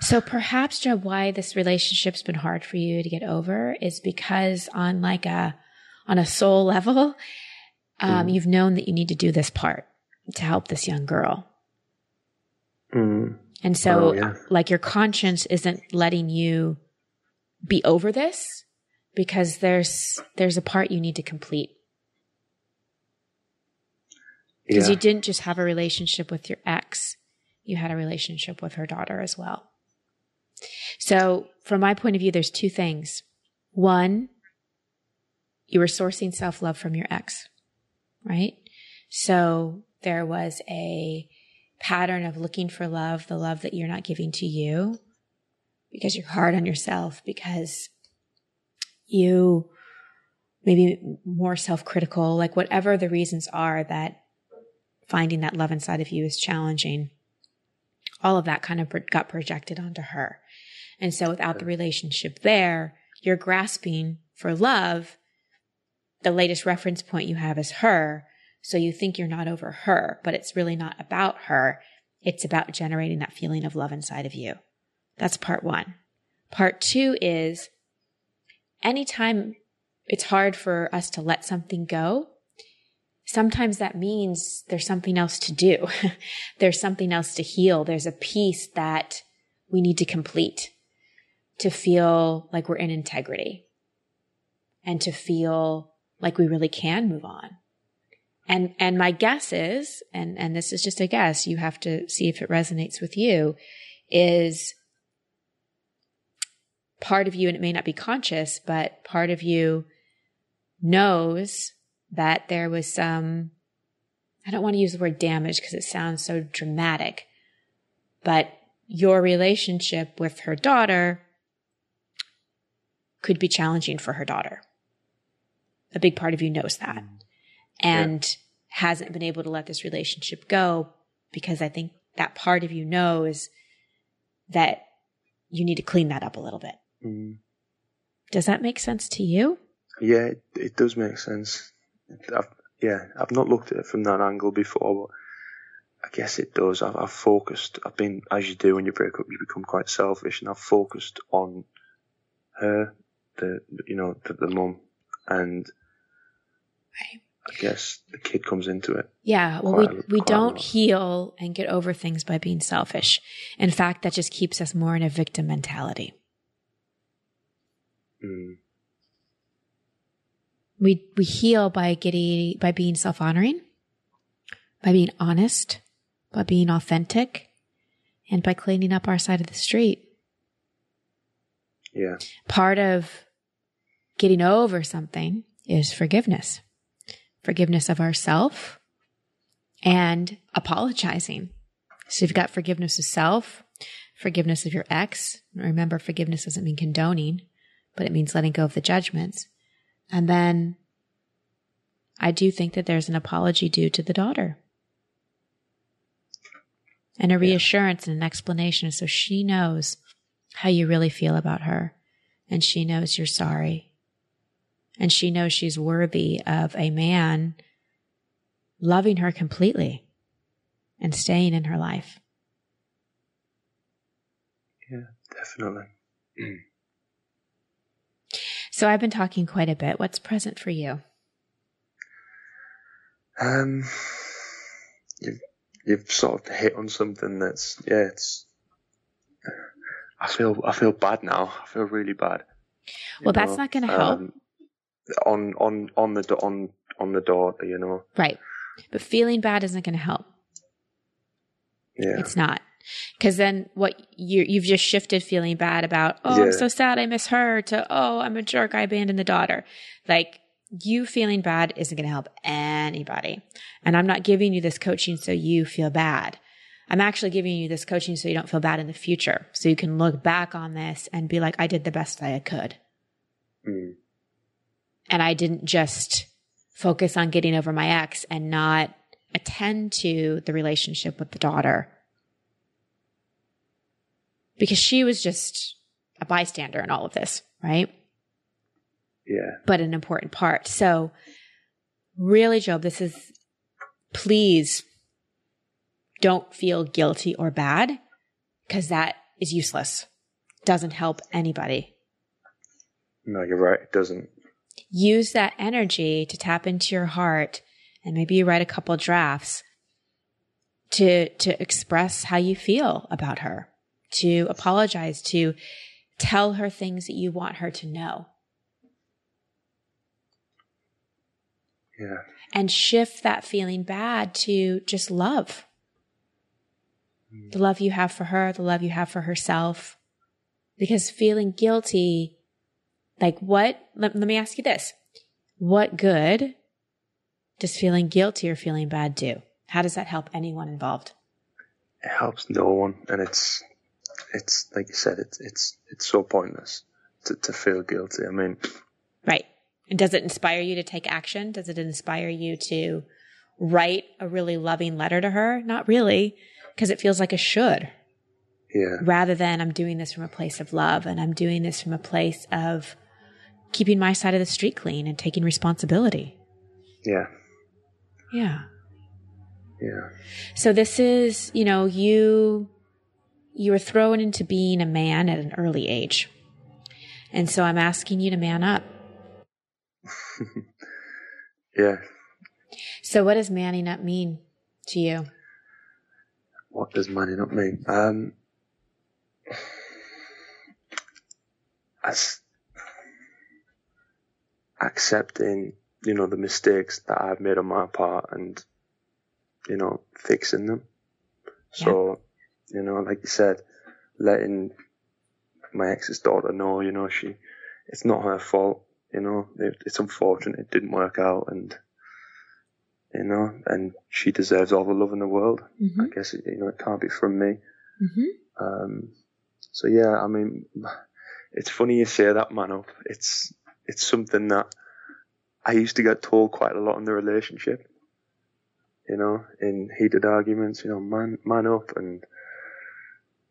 [0.00, 4.68] So perhaps, Joe, why this relationship's been hard for you to get over is because
[4.74, 5.54] on like a,
[6.06, 7.14] on a soul level,
[8.00, 9.86] um, you've known that you need to do this part
[10.34, 11.46] to help this young girl.
[12.94, 13.38] Mm.
[13.62, 14.34] And so, Oh, yeah.
[14.50, 16.76] like, your conscience isn't letting you
[17.66, 18.63] be over this
[19.14, 21.70] because there's there's a part you need to complete
[24.66, 24.94] because Yeah.
[24.94, 27.16] you didn't just have a relationship with your ex,
[27.64, 29.70] you had a relationship with her daughter as well.
[30.98, 33.22] So, from my point of view, there's two things.
[33.72, 34.28] One,
[35.66, 37.48] you were sourcing self love from your ex,
[38.24, 38.54] right?
[39.10, 41.28] So, there was a
[41.80, 44.98] pattern of looking for love, the love that you're not giving to you
[45.92, 47.88] because you're hard on yourself, because
[49.06, 49.68] you
[50.64, 54.22] maybe more self critical, like whatever the reasons are that
[55.08, 57.10] finding that love inside of you is challenging.
[58.22, 60.40] All of that kind of got projected onto her.
[60.98, 65.16] And so without the relationship there, you're grasping for love.
[66.22, 68.24] The latest reference point you have is her.
[68.62, 71.80] So you think you're not over her, but it's really not about her.
[72.22, 74.54] It's about generating that feeling of love inside of you.
[75.18, 75.94] That's part one.
[76.50, 77.68] Part two is
[78.84, 79.54] anytime
[80.06, 82.28] it's hard for us to let something go,
[83.26, 85.86] sometimes that means there's something else to do.
[86.58, 87.84] there's something else to heal.
[87.84, 89.22] There's a piece that
[89.70, 90.70] we need to complete
[91.58, 93.64] to feel like we're in integrity
[94.84, 97.50] and to feel like we really can move on.
[98.46, 102.08] And, and my guess is, and, and this is just a guess, you have to
[102.10, 103.56] see if it resonates with you,
[104.10, 104.74] is
[107.04, 109.84] part of you, and it may not be conscious, but part of you
[110.80, 111.72] knows
[112.10, 113.50] that there was some,
[114.46, 117.26] I don't want to use the word damage because it sounds so dramatic,
[118.24, 118.48] but
[118.86, 121.20] your relationship with her daughter
[123.20, 124.62] could be challenging for her daughter.
[125.94, 127.06] A big part of you knows that mm.
[127.80, 128.36] and
[128.70, 130.88] hasn't been able to let this relationship go
[131.32, 133.50] because I think that part of you knows
[134.48, 134.86] that
[135.50, 136.74] you need to clean that up a little bit.
[137.04, 137.38] Mm.
[138.30, 139.58] Does that make sense to you?
[140.00, 141.72] Yeah, it, it does make sense.
[142.34, 142.48] I've,
[142.80, 145.14] yeah, I've not looked at it from that angle before, but
[146.08, 146.82] I guess it does.
[146.82, 147.78] I've, I've focused.
[147.86, 150.58] I've been, as you do when you break up, you become quite selfish, and I've
[150.58, 151.64] focused on
[152.58, 152.94] her,
[153.36, 154.80] the you know the, the mum,
[155.28, 155.66] and
[157.00, 157.22] Right.
[157.48, 159.08] I guess the kid comes into it.
[159.22, 159.60] Yeah.
[159.62, 163.20] Well, we, we don't heal and get over things by being selfish.
[163.58, 166.14] In fact, that just keeps us more in a victim mentality.
[168.24, 168.56] Mm.
[170.80, 173.60] We, we heal by getting, by being self honoring,
[174.82, 175.80] by being honest,
[176.32, 177.50] by being authentic,
[178.30, 180.08] and by cleaning up our side of the street.
[181.92, 182.16] Yeah.
[182.48, 183.24] Part of
[184.18, 186.60] getting over something is forgiveness
[187.44, 188.80] forgiveness of ourself
[189.82, 191.50] and apologizing.
[192.08, 193.62] So you've got forgiveness of self,
[194.16, 195.42] forgiveness of your ex.
[195.54, 197.42] Remember, forgiveness doesn't mean condoning,
[197.96, 199.46] but it means letting go of the judgments.
[200.10, 200.76] And then
[202.20, 204.58] I do think that there's an apology due to the daughter
[207.18, 209.96] and a reassurance and an explanation so she knows
[210.54, 211.94] how you really feel about her
[212.48, 213.90] and she knows you're sorry
[214.98, 217.54] and she knows she's worthy of a man
[218.80, 220.06] loving her completely
[221.00, 222.20] and staying in her life.
[224.90, 225.00] Yeah,
[225.32, 225.84] definitely.
[228.76, 230.00] So I've been talking quite a bit.
[230.00, 231.00] What's present for you?
[233.40, 233.84] Um,
[235.20, 235.38] you've
[235.86, 238.46] you've sort of hit on something that's yeah, it's.
[240.20, 241.52] I feel I feel bad now.
[241.62, 242.42] I feel really bad.
[243.22, 244.18] Well, that's not going to help.
[244.18, 244.32] Um,
[245.24, 248.02] on on on the on on the daughter, you know.
[248.18, 248.40] Right,
[248.90, 250.24] but feeling bad isn't going to help.
[251.96, 252.60] Yeah, it's not.
[253.18, 256.44] Because then what you you've just shifted feeling bad about oh yeah.
[256.44, 259.64] I'm so sad I miss her to oh I'm a jerk I abandoned the daughter
[260.08, 260.40] like
[260.82, 263.42] you feeling bad isn't going to help anybody
[263.84, 266.38] and I'm not giving you this coaching so you feel bad
[266.88, 269.68] I'm actually giving you this coaching so you don't feel bad in the future so
[269.68, 272.76] you can look back on this and be like I did the best I could.
[273.66, 273.94] Mm.
[275.08, 276.26] And I didn't just
[276.74, 278.94] focus on getting over my ex and not
[279.34, 281.88] attend to the relationship with the daughter
[284.58, 285.76] because she was just
[286.20, 287.92] a bystander in all of this, right?
[289.26, 289.58] Yeah.
[289.66, 290.66] But an important part.
[290.66, 291.10] So,
[292.16, 293.32] really, Job, this is
[294.12, 294.84] please
[296.20, 297.98] don't feel guilty or bad
[298.66, 300.06] because that is useless.
[300.64, 301.94] Doesn't help anybody.
[303.26, 303.80] No, you're right.
[303.80, 304.28] It doesn't
[304.90, 307.62] use that energy to tap into your heart
[308.04, 309.62] and maybe you write a couple drafts
[310.90, 313.68] to to express how you feel about her
[314.14, 315.54] to apologize to
[316.18, 318.26] tell her things that you want her to know
[321.98, 322.18] yeah
[322.52, 325.66] and shift that feeling bad to just love
[327.34, 327.50] mm.
[327.52, 329.96] the love you have for her the love you have for herself
[330.78, 332.36] because feeling guilty
[333.20, 334.92] like what, let, let me ask you this.
[335.58, 336.54] What good
[337.58, 339.42] does feeling guilty or feeling bad do?
[339.68, 341.12] How does that help anyone involved?
[342.02, 342.94] It helps no one.
[343.08, 343.62] And it's,
[344.32, 346.82] it's like you said, it's, it's, it's so pointless
[347.26, 348.22] to, to feel guilty.
[348.26, 348.56] I mean,
[349.26, 349.44] right.
[349.90, 351.52] And does it inspire you to take action?
[351.52, 353.02] Does it inspire you to
[353.60, 355.62] write a really loving letter to her?
[355.62, 356.36] Not really,
[356.74, 357.88] because it feels like a should.
[358.74, 358.96] Yeah.
[359.02, 361.92] Rather than I'm doing this from a place of love and I'm doing this from
[361.92, 362.96] a place of
[363.72, 366.36] keeping my side of the street clean and taking responsibility.
[367.04, 367.26] Yeah.
[368.32, 368.62] Yeah.
[369.80, 370.08] Yeah.
[370.56, 372.68] So this is, you know, you
[373.54, 376.28] you were thrown into being a man at an early age.
[377.32, 378.82] And so I'm asking you to man up.
[381.76, 381.96] yeah.
[383.02, 384.40] So what does manning up mean
[384.88, 385.26] to you?
[386.68, 387.84] What does manning up mean?
[387.86, 388.32] Um
[392.04, 392.40] as
[394.80, 395.72] accepting,
[396.04, 398.62] you know, the mistakes that I've made on my part and,
[399.68, 400.82] you know, fixing them.
[401.78, 401.84] Yeah.
[401.84, 402.20] So,
[402.70, 403.60] you know, like you said,
[404.18, 404.70] letting
[405.72, 407.34] my ex's daughter know, you know, she,
[407.88, 411.76] it's not her fault, you know, it, it's unfortunate it didn't work out and,
[413.12, 415.60] you know, and she deserves all the love in the world.
[415.82, 416.00] Mm-hmm.
[416.00, 417.58] I guess, it, you know, it can't be from me.
[418.02, 418.64] Mm-hmm.
[418.64, 419.08] Um,
[419.72, 420.66] so yeah, I mean,
[421.52, 422.86] it's funny you say that, man up.
[423.06, 423.52] It's,
[423.86, 424.74] it's something that
[425.64, 427.88] I used to get told quite a lot in the relationship.
[429.08, 432.24] You know, in heated arguments, you know, man, man up, and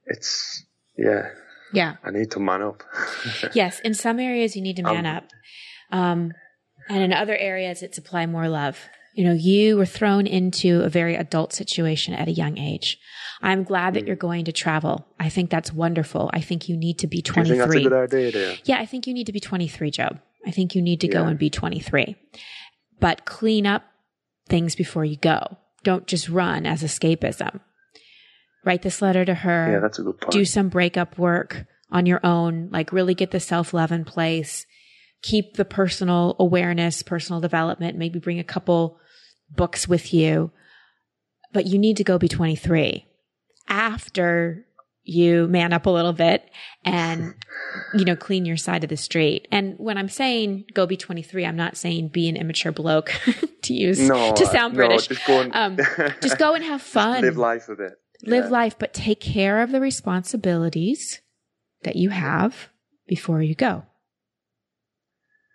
[0.05, 0.65] it's
[0.97, 1.29] yeah,
[1.73, 1.95] yeah.
[2.03, 2.83] I need to man up.
[3.53, 5.23] yes, in some areas you need to man um, up,
[5.91, 6.31] um,
[6.89, 8.79] and in other areas it's apply more love.
[9.15, 12.97] You know, you were thrown into a very adult situation at a young age.
[13.43, 14.07] I'm glad that mm.
[14.07, 15.05] you're going to travel.
[15.19, 16.31] I think that's wonderful.
[16.33, 17.43] I think you need to be 23.
[17.43, 19.91] Do you think that's a good idea, Yeah, I think you need to be 23,
[19.91, 20.19] Job.
[20.47, 21.13] I think you need to yeah.
[21.13, 22.15] go and be 23.
[22.99, 23.83] but clean up
[24.47, 25.57] things before you go.
[25.83, 27.59] Don't just run as escapism.
[28.65, 29.73] Write this letter to her.
[29.73, 30.31] Yeah, that's a good point.
[30.31, 34.65] Do some breakup work on your own, like really get the self love in place.
[35.21, 38.99] Keep the personal awareness, personal development, maybe bring a couple
[39.49, 40.51] books with you.
[41.53, 43.05] But you need to go be 23
[43.69, 44.65] after
[45.03, 46.49] you man up a little bit
[46.83, 47.35] and,
[47.93, 49.47] you know, clean your side of the street.
[49.51, 53.13] And when I'm saying go be 23, I'm not saying be an immature bloke
[53.63, 55.15] to use, no, to sound british no.
[55.15, 55.77] Just go, and, um,
[56.21, 57.21] just go and have fun.
[57.21, 57.93] live life a bit.
[58.25, 58.51] Live Yeah.
[58.51, 61.21] life, but take care of the responsibilities
[61.83, 62.69] that you have
[63.05, 63.85] before you go.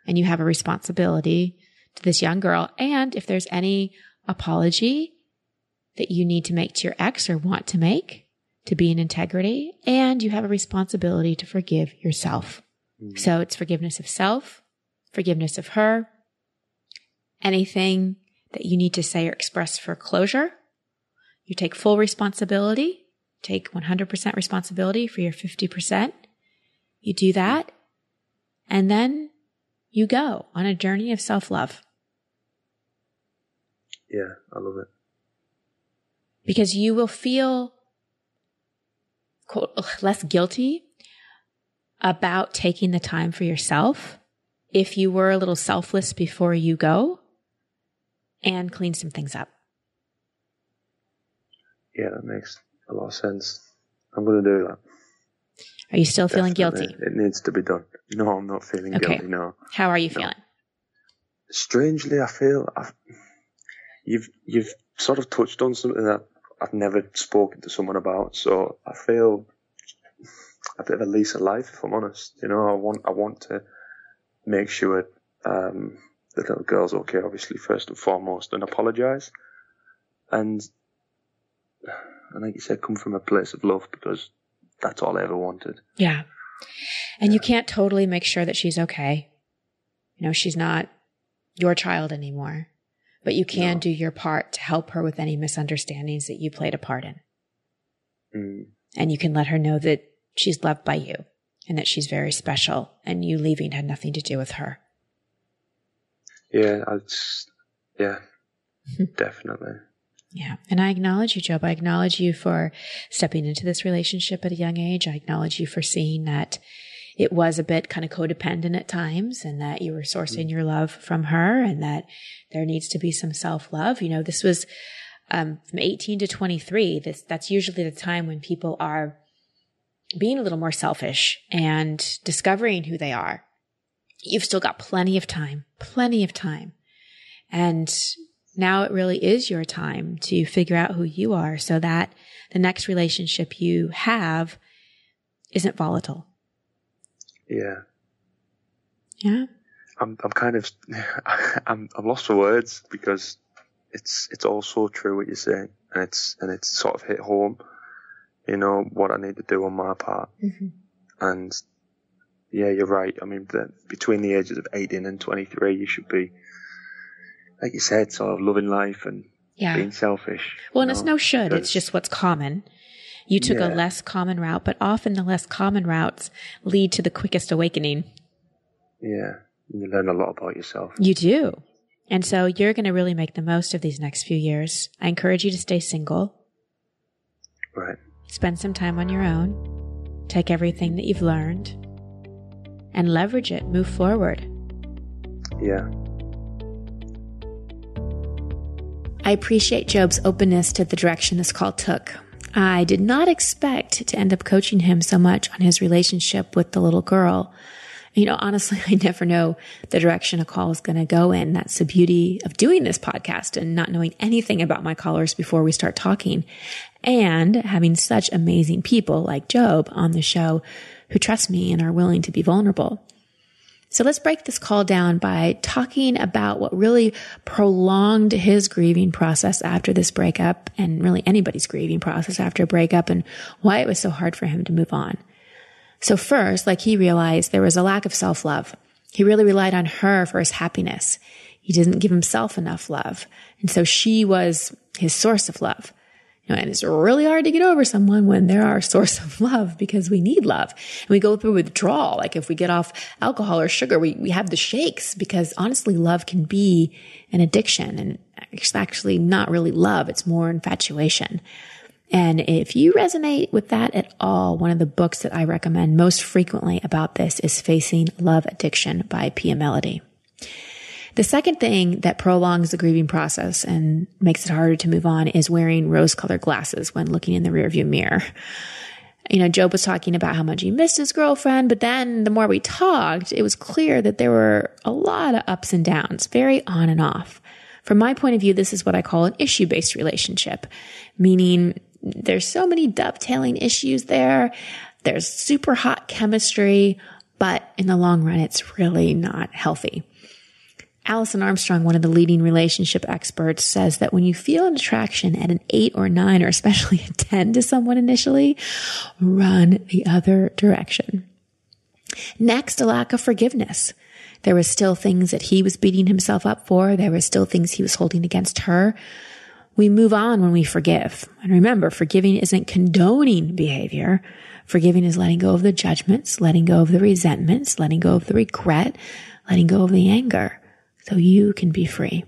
[0.06, 1.58] And you have a responsibility
[1.94, 2.70] to this young girl.
[2.78, 3.94] And if there's any
[4.26, 5.14] apology
[5.96, 8.26] that you need to make to your ex or want to make,
[8.66, 12.62] to be in integrity, and you have a responsibility to forgive yourself.
[13.02, 13.18] Mm.
[13.18, 14.62] So it's forgiveness of self,
[15.12, 16.08] forgiveness of her,
[17.42, 18.16] anything
[18.52, 20.52] that you need to say or express for closure.
[21.49, 23.07] You take full responsibility,
[23.42, 26.12] take 100% responsibility for your 50%.
[27.01, 27.72] You do that,
[28.68, 29.30] and then
[29.90, 31.80] you go on a journey of self love
[34.11, 34.88] Yeah, I love it.
[36.44, 37.72] because you will feel
[39.46, 39.70] quote,
[40.03, 40.84] less guilty
[42.03, 44.18] about taking the time for yourself
[44.70, 47.20] if you were a little selfless before you go
[48.42, 49.49] and clean some things up.
[51.99, 53.61] Yeah, that makes a lot of sense.
[54.16, 54.78] I'm going to do that.
[55.90, 56.86] Are you still feeling Definitely.
[56.86, 57.05] guilty?
[57.07, 57.84] It needs to be done.
[58.12, 59.07] No, I'm not feeling Okay.
[59.07, 59.26] guilty.
[59.26, 59.55] No.
[59.72, 60.32] How are you feeling?
[61.51, 62.92] Strangely, I feel I've,
[64.05, 66.26] you've you've sort of touched on something that
[66.61, 68.36] I've never spoken to someone about.
[68.36, 69.46] So I feel
[70.78, 72.34] a bit of a lease of life, if I'm honest.
[72.42, 73.62] You know, I want I want to
[74.46, 75.09] make sure
[75.44, 75.99] um,
[76.34, 79.30] the little girl's okay, obviously first and foremost, and apologise.
[80.30, 80.61] And
[82.32, 84.30] and like you said, come from a place of love because
[84.82, 85.80] that's all I ever wanted.
[85.97, 86.22] Yeah.
[87.20, 89.28] And you can't totally make sure that she's okay.
[90.16, 90.89] You know, she's not
[91.55, 92.68] your child anymore,
[93.24, 93.80] but you can No.
[93.80, 97.20] do your part to help her with any misunderstandings that you played a part in.
[98.34, 98.66] Mm.
[98.97, 100.03] And you can let her know that
[100.36, 101.14] she's loved by you
[101.68, 104.78] and that she's very special and you leaving had nothing to do with her.
[106.53, 107.51] Yeah, I just,
[107.99, 108.18] yeah,
[109.16, 109.74] definitely.
[110.30, 110.56] Yeah.
[110.70, 111.64] And I acknowledge you, Job.
[111.64, 112.70] I acknowledge you for
[113.10, 115.08] stepping into this relationship at a young age.
[115.08, 116.58] I acknowledge you for seeing that
[117.16, 120.62] it was a bit kind of codependent at times and that you were sourcing your
[120.62, 122.04] love from her and that
[122.52, 124.02] there needs to be some self love.
[124.02, 124.66] You know, this was,
[125.30, 127.00] um, from 18 to 23.
[127.00, 129.18] This, that's usually the time when people are
[130.16, 133.44] being a little more selfish and discovering who they are.
[134.22, 136.72] You've still got plenty of time, plenty of time.
[137.50, 137.92] And
[138.59, 142.12] now it really is your time to figure out who you are so that
[142.52, 144.59] the next relationship you have
[145.52, 146.26] isn't volatile.
[147.48, 147.82] Yeah.
[149.18, 149.46] Yeah.
[149.98, 150.70] I'm I'm kind of
[151.66, 153.36] I'm I'm lost for words because
[153.92, 157.20] it's it's all so true what you're saying and it's and it's sort of hit
[157.20, 157.59] home,
[158.46, 160.68] you know what I need to do on my part Mm-hmm.
[161.20, 161.52] and
[162.50, 166.09] yeah you're right I mean the, between the ages of 18 and 23 you should
[166.09, 166.32] be
[167.62, 169.24] like you said sort of loving life and
[169.56, 169.76] Yeah.
[169.76, 170.56] being selfish.
[170.72, 171.52] Well, and it's no should.
[171.52, 172.62] It's just what's common.
[173.26, 176.30] You took a less common route, but often the less common routes
[176.64, 178.04] lead to the quickest awakening.
[179.02, 179.32] yeah
[179.70, 180.92] you learn a lot about yourself.
[180.98, 181.61] You do.
[182.11, 184.88] And so you're going to really make the most of these next few years.
[184.98, 186.34] I encourage you to stay single,
[187.76, 187.98] Right.
[188.28, 191.76] spend some time on your own, take everything that you've learned,
[192.94, 194.40] and leverage it, move forward.
[195.61, 195.90] Yeah.
[199.28, 202.18] I appreciate Job's openness to the direction this call took.
[202.54, 206.72] I did not expect to end up coaching him so much on his relationship with
[206.72, 207.52] the little girl.
[208.14, 209.58] You know, honestly, I never know
[209.90, 211.52] the direction a call is going to go in.
[211.52, 215.62] That's the beauty of doing this podcast and not knowing anything about my callers before
[215.62, 216.46] we start talking
[217.04, 220.62] and having such amazing people like Job on the show
[221.10, 223.04] who trust me and are willing to be vulnerable.
[223.91, 227.14] So let's break this call down by talking about what really
[227.47, 233.09] prolonged his grieving process after this breakup and really anybody's grieving process after a breakup
[233.09, 233.24] and
[233.62, 235.16] why it was so hard for him to move on.
[236.01, 238.76] So first, like he realized there was a lack of self-love.
[239.11, 241.18] He really relied on her for his happiness.
[241.61, 243.26] He didn't give himself enough love.
[243.61, 245.93] And so she was his source of love.
[246.55, 250.11] And it's really hard to get over someone when they're our source of love because
[250.11, 250.72] we need love.
[251.03, 252.16] And we go through withdrawal.
[252.16, 255.96] Like if we get off alcohol or sugar, we, we have the shakes because honestly,
[255.96, 256.96] love can be
[257.32, 258.18] an addiction and
[258.53, 260.09] it's actually not really love.
[260.09, 261.40] It's more infatuation.
[262.11, 265.96] And if you resonate with that at all, one of the books that I recommend
[265.96, 270.01] most frequently about this is Facing Love Addiction by Pia Mellody.
[271.18, 275.26] The second thing that prolongs the grieving process and makes it harder to move on
[275.26, 278.22] is wearing rose colored glasses when looking in the rearview mirror.
[279.30, 282.30] You know, Job was talking about how much he missed his girlfriend, but then the
[282.30, 286.26] more we talked, it was clear that there were a lot of ups and downs,
[286.28, 287.42] very on and off.
[287.82, 290.66] From my point of view, this is what I call an issue based relationship,
[291.18, 294.50] meaning there's so many dovetailing issues there.
[295.02, 296.96] There's super hot chemistry,
[297.38, 300.04] but in the long run, it's really not healthy.
[301.09, 305.34] Alison Armstrong, one of the leading relationship experts, says that when you feel an attraction
[305.34, 308.56] at an eight or nine, or especially a 10 to someone initially,
[309.18, 311.26] run the other direction.
[312.38, 313.94] Next, a lack of forgiveness.
[314.42, 316.94] There were still things that he was beating himself up for.
[316.94, 318.94] There were still things he was holding against her.
[319.76, 321.28] We move on when we forgive.
[321.42, 324.22] And remember, forgiving isn't condoning behavior.
[324.66, 328.26] Forgiving is letting go of the judgments, letting go of the resentments, letting go of
[328.26, 328.96] the regret,
[329.48, 330.61] letting go of the anger
[331.09, 332.24] so you can be free.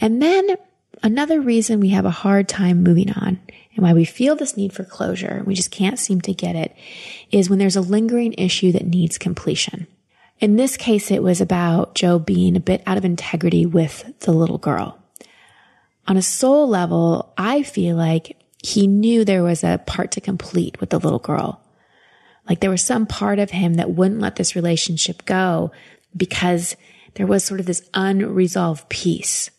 [0.00, 0.56] And then
[1.02, 3.40] another reason we have a hard time moving on
[3.74, 6.74] and why we feel this need for closure, we just can't seem to get it,
[7.30, 9.86] is when there's a lingering issue that needs completion.
[10.40, 14.32] In this case, it was about Joe being a bit out of integrity with the
[14.32, 14.98] little girl
[16.08, 20.80] on a soul level, I feel like he knew there was a part to complete
[20.80, 21.60] with the little girl.
[22.48, 25.72] Like there was some part of him that wouldn't let this relationship go
[26.16, 26.76] because
[27.16, 29.50] there was sort of this unresolved piece.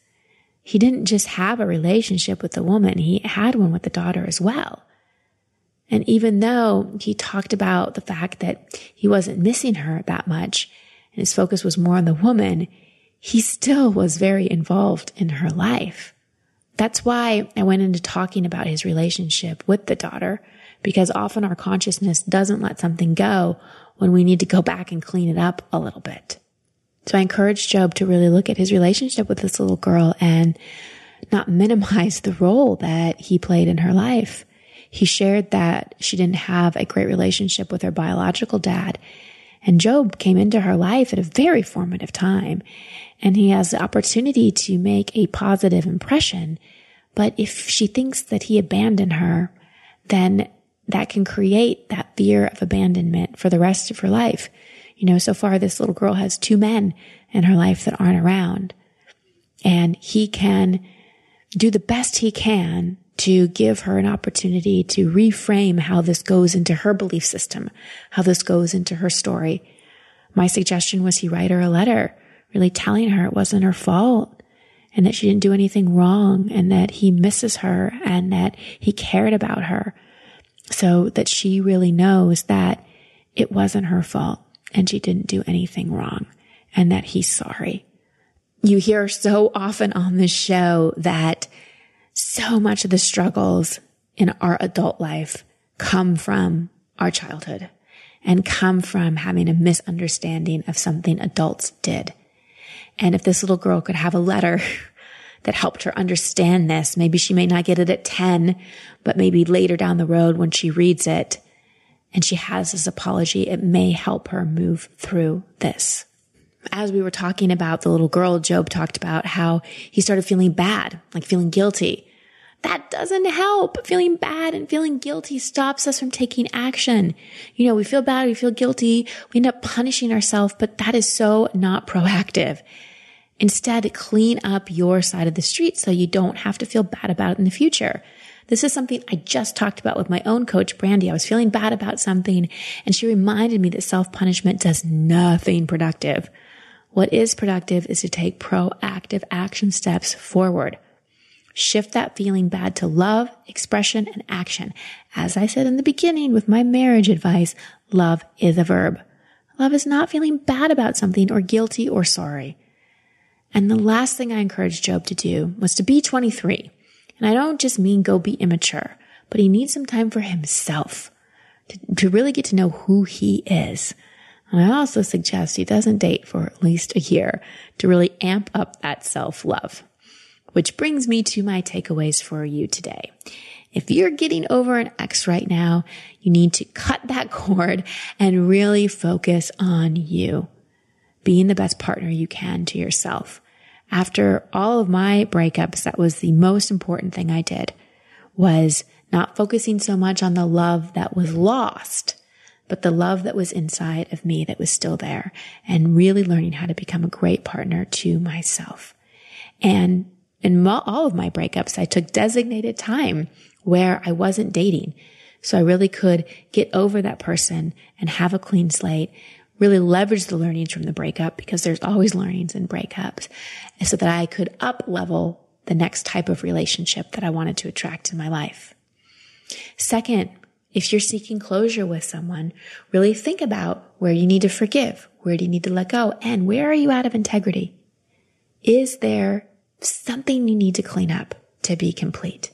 [0.64, 4.26] He didn't just have a relationship with the woman, he had one with the daughter
[4.28, 4.84] as well.
[5.90, 10.70] And even though he talked about the fact that he wasn't missing her that much
[11.14, 12.68] and his focus was more on the woman,
[13.20, 16.14] he still was very involved in her life.
[16.76, 20.42] That's why I went into talking about his relationship with the daughter,
[20.84, 23.58] because often our consciousness doesn't let something go
[23.96, 26.38] when we need to go back and clean it up a little bit.
[27.08, 30.58] So I encouraged Job to really look at his relationship with this little girl and
[31.32, 34.46] not minimize the role that he played in her life.
[34.90, 39.00] He shared that she didn't have a great relationship with her biological dad.
[39.64, 42.62] And Job came into her life at a very formative time
[43.22, 46.60] and he has the opportunity to make a positive impression.
[47.16, 49.52] But if she thinks that he abandoned her,
[50.06, 50.50] then
[50.88, 54.50] that can create that fear of abandonment for the rest of her life.
[54.98, 56.94] You know, so far this little girl has two men
[57.32, 58.74] in her life that aren't around.
[59.64, 60.84] And he can
[61.52, 66.56] do the best he can to give her an opportunity to reframe how this goes
[66.56, 67.70] into her belief system,
[68.12, 69.64] how this goes into her story.
[70.36, 72.16] My suggestion was he write her a letter
[72.54, 74.42] really telling her it wasn't her fault
[74.96, 78.92] and that she didn't do anything wrong and that he misses her and that he
[78.92, 79.94] cared about her.
[80.72, 82.86] So that she really knows that
[83.36, 84.42] it wasn't her fault
[84.74, 86.26] and she didn't do anything wrong
[86.76, 87.86] and that he's sorry.
[88.62, 91.48] You hear so often on this show that
[92.14, 93.80] so much of the struggles
[94.16, 95.44] in our adult life
[95.78, 97.70] come from our childhood
[98.24, 102.14] and come from having a misunderstanding of something adults did.
[103.00, 104.60] And if this little girl could have a letter
[105.44, 108.60] that helped her understand this, maybe she may not get it at 10,
[109.04, 111.40] but maybe later down the road when she reads it
[112.18, 116.06] and she has this apology, it may help her move through this.
[116.72, 119.62] As we were talking about the little girl, Job talked about how
[119.92, 122.08] he started feeling bad, like feeling guilty.
[122.64, 123.86] That doesn't help.
[123.86, 127.14] Feeling bad and feeling guilty stops us from taking action.
[127.56, 130.96] You know, we feel bad, we feel guilty, we end up punishing ourselves, but that
[130.96, 132.64] is so not proactive.
[133.40, 137.12] Instead, clean up your side of the street so you don't have to feel bad
[137.12, 138.02] about it in the future.
[138.48, 141.10] This is something I just talked about with my own coach, Brandy.
[141.10, 142.48] I was feeling bad about something
[142.86, 146.30] and she reminded me that self punishment does nothing productive.
[146.92, 150.78] What is productive is to take proactive action steps forward.
[151.54, 154.74] Shift that feeling bad to love, expression, and action.
[155.16, 157.56] As I said in the beginning with my marriage advice,
[157.92, 159.02] love is a verb.
[159.60, 162.58] Love is not feeling bad about something or guilty or sorry.
[163.54, 166.72] And the last thing I encouraged Job to do was to be 23.
[167.20, 168.98] And I don't just mean go be immature,
[169.30, 171.12] but he needs some time for himself
[171.70, 173.94] to, to really get to know who he is.
[174.52, 177.42] And I also suggest he doesn't date for at least a year
[177.80, 179.84] to really amp up that self love.
[180.54, 183.12] Which brings me to my takeaways for you today.
[183.74, 185.84] If you're getting over an ex right now,
[186.22, 187.84] you need to cut that cord
[188.20, 190.48] and really focus on you
[191.24, 193.42] being the best partner you can to yourself.
[193.92, 197.74] After all of my breakups, that was the most important thing I did
[198.36, 202.16] was not focusing so much on the love that was lost,
[202.68, 205.32] but the love that was inside of me that was still there
[205.68, 208.94] and really learning how to become a great partner to myself.
[209.62, 210.12] And
[210.42, 213.30] in all of my breakups, I took designated time
[213.64, 214.94] where I wasn't dating.
[215.42, 219.12] So I really could get over that person and have a clean slate,
[219.60, 223.28] really leverage the learnings from the breakup because there's always learnings in breakups
[223.84, 227.68] so that I could up level the next type of relationship that I wanted to
[227.68, 228.74] attract in my life.
[229.78, 230.32] Second,
[230.74, 232.54] if you're seeking closure with someone,
[232.92, 236.14] really think about where you need to forgive, where do you need to let go,
[236.22, 237.76] and where are you out of integrity?
[238.64, 239.48] Is there
[239.80, 242.52] something you need to clean up to be complete?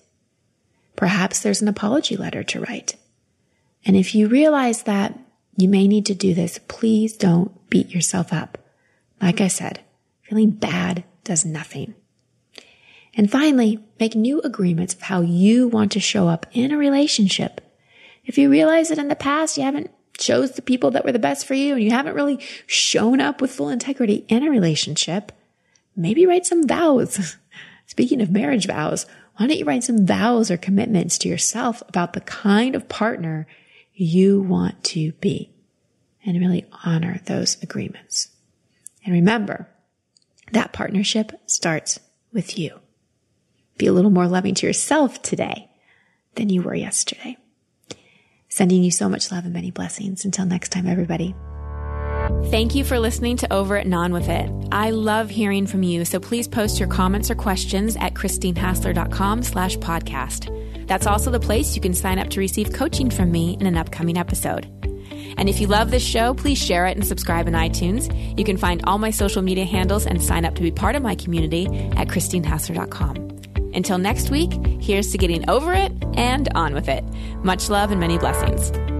[0.95, 2.95] Perhaps there's an apology letter to write.
[3.85, 5.19] And if you realize that
[5.57, 8.57] you may need to do this, please don't beat yourself up.
[9.21, 9.81] Like I said,
[10.21, 11.95] feeling bad does nothing.
[13.15, 17.61] And finally, make new agreements of how you want to show up in a relationship.
[18.25, 21.19] If you realize that in the past you haven't chose the people that were the
[21.19, 25.31] best for you and you haven't really shown up with full integrity in a relationship,
[25.95, 27.37] maybe write some vows.
[27.85, 32.13] Speaking of marriage vows, why don't you write some vows or commitments to yourself about
[32.13, 33.47] the kind of partner
[33.93, 35.51] you want to be
[36.25, 38.29] and really honor those agreements.
[39.05, 39.67] And remember,
[40.51, 41.99] that partnership starts
[42.31, 42.79] with you.
[43.77, 45.69] Be a little more loving to yourself today
[46.35, 47.37] than you were yesterday.
[48.49, 50.25] Sending you so much love and many blessings.
[50.25, 51.35] Until next time, everybody.
[52.45, 54.49] Thank you for listening to Over It and On With It.
[54.71, 59.77] I love hearing from you, so please post your comments or questions at christinehassler.com slash
[59.77, 60.49] podcast.
[60.87, 63.77] That's also the place you can sign up to receive coaching from me in an
[63.77, 64.67] upcoming episode.
[65.37, 68.09] And if you love this show, please share it and subscribe in iTunes.
[68.37, 71.01] You can find all my social media handles and sign up to be part of
[71.01, 71.65] my community
[71.95, 73.23] at christinehassler.com.
[73.73, 77.03] Until next week, here's to getting over it and on with it.
[77.43, 78.92] Much love and many blessings.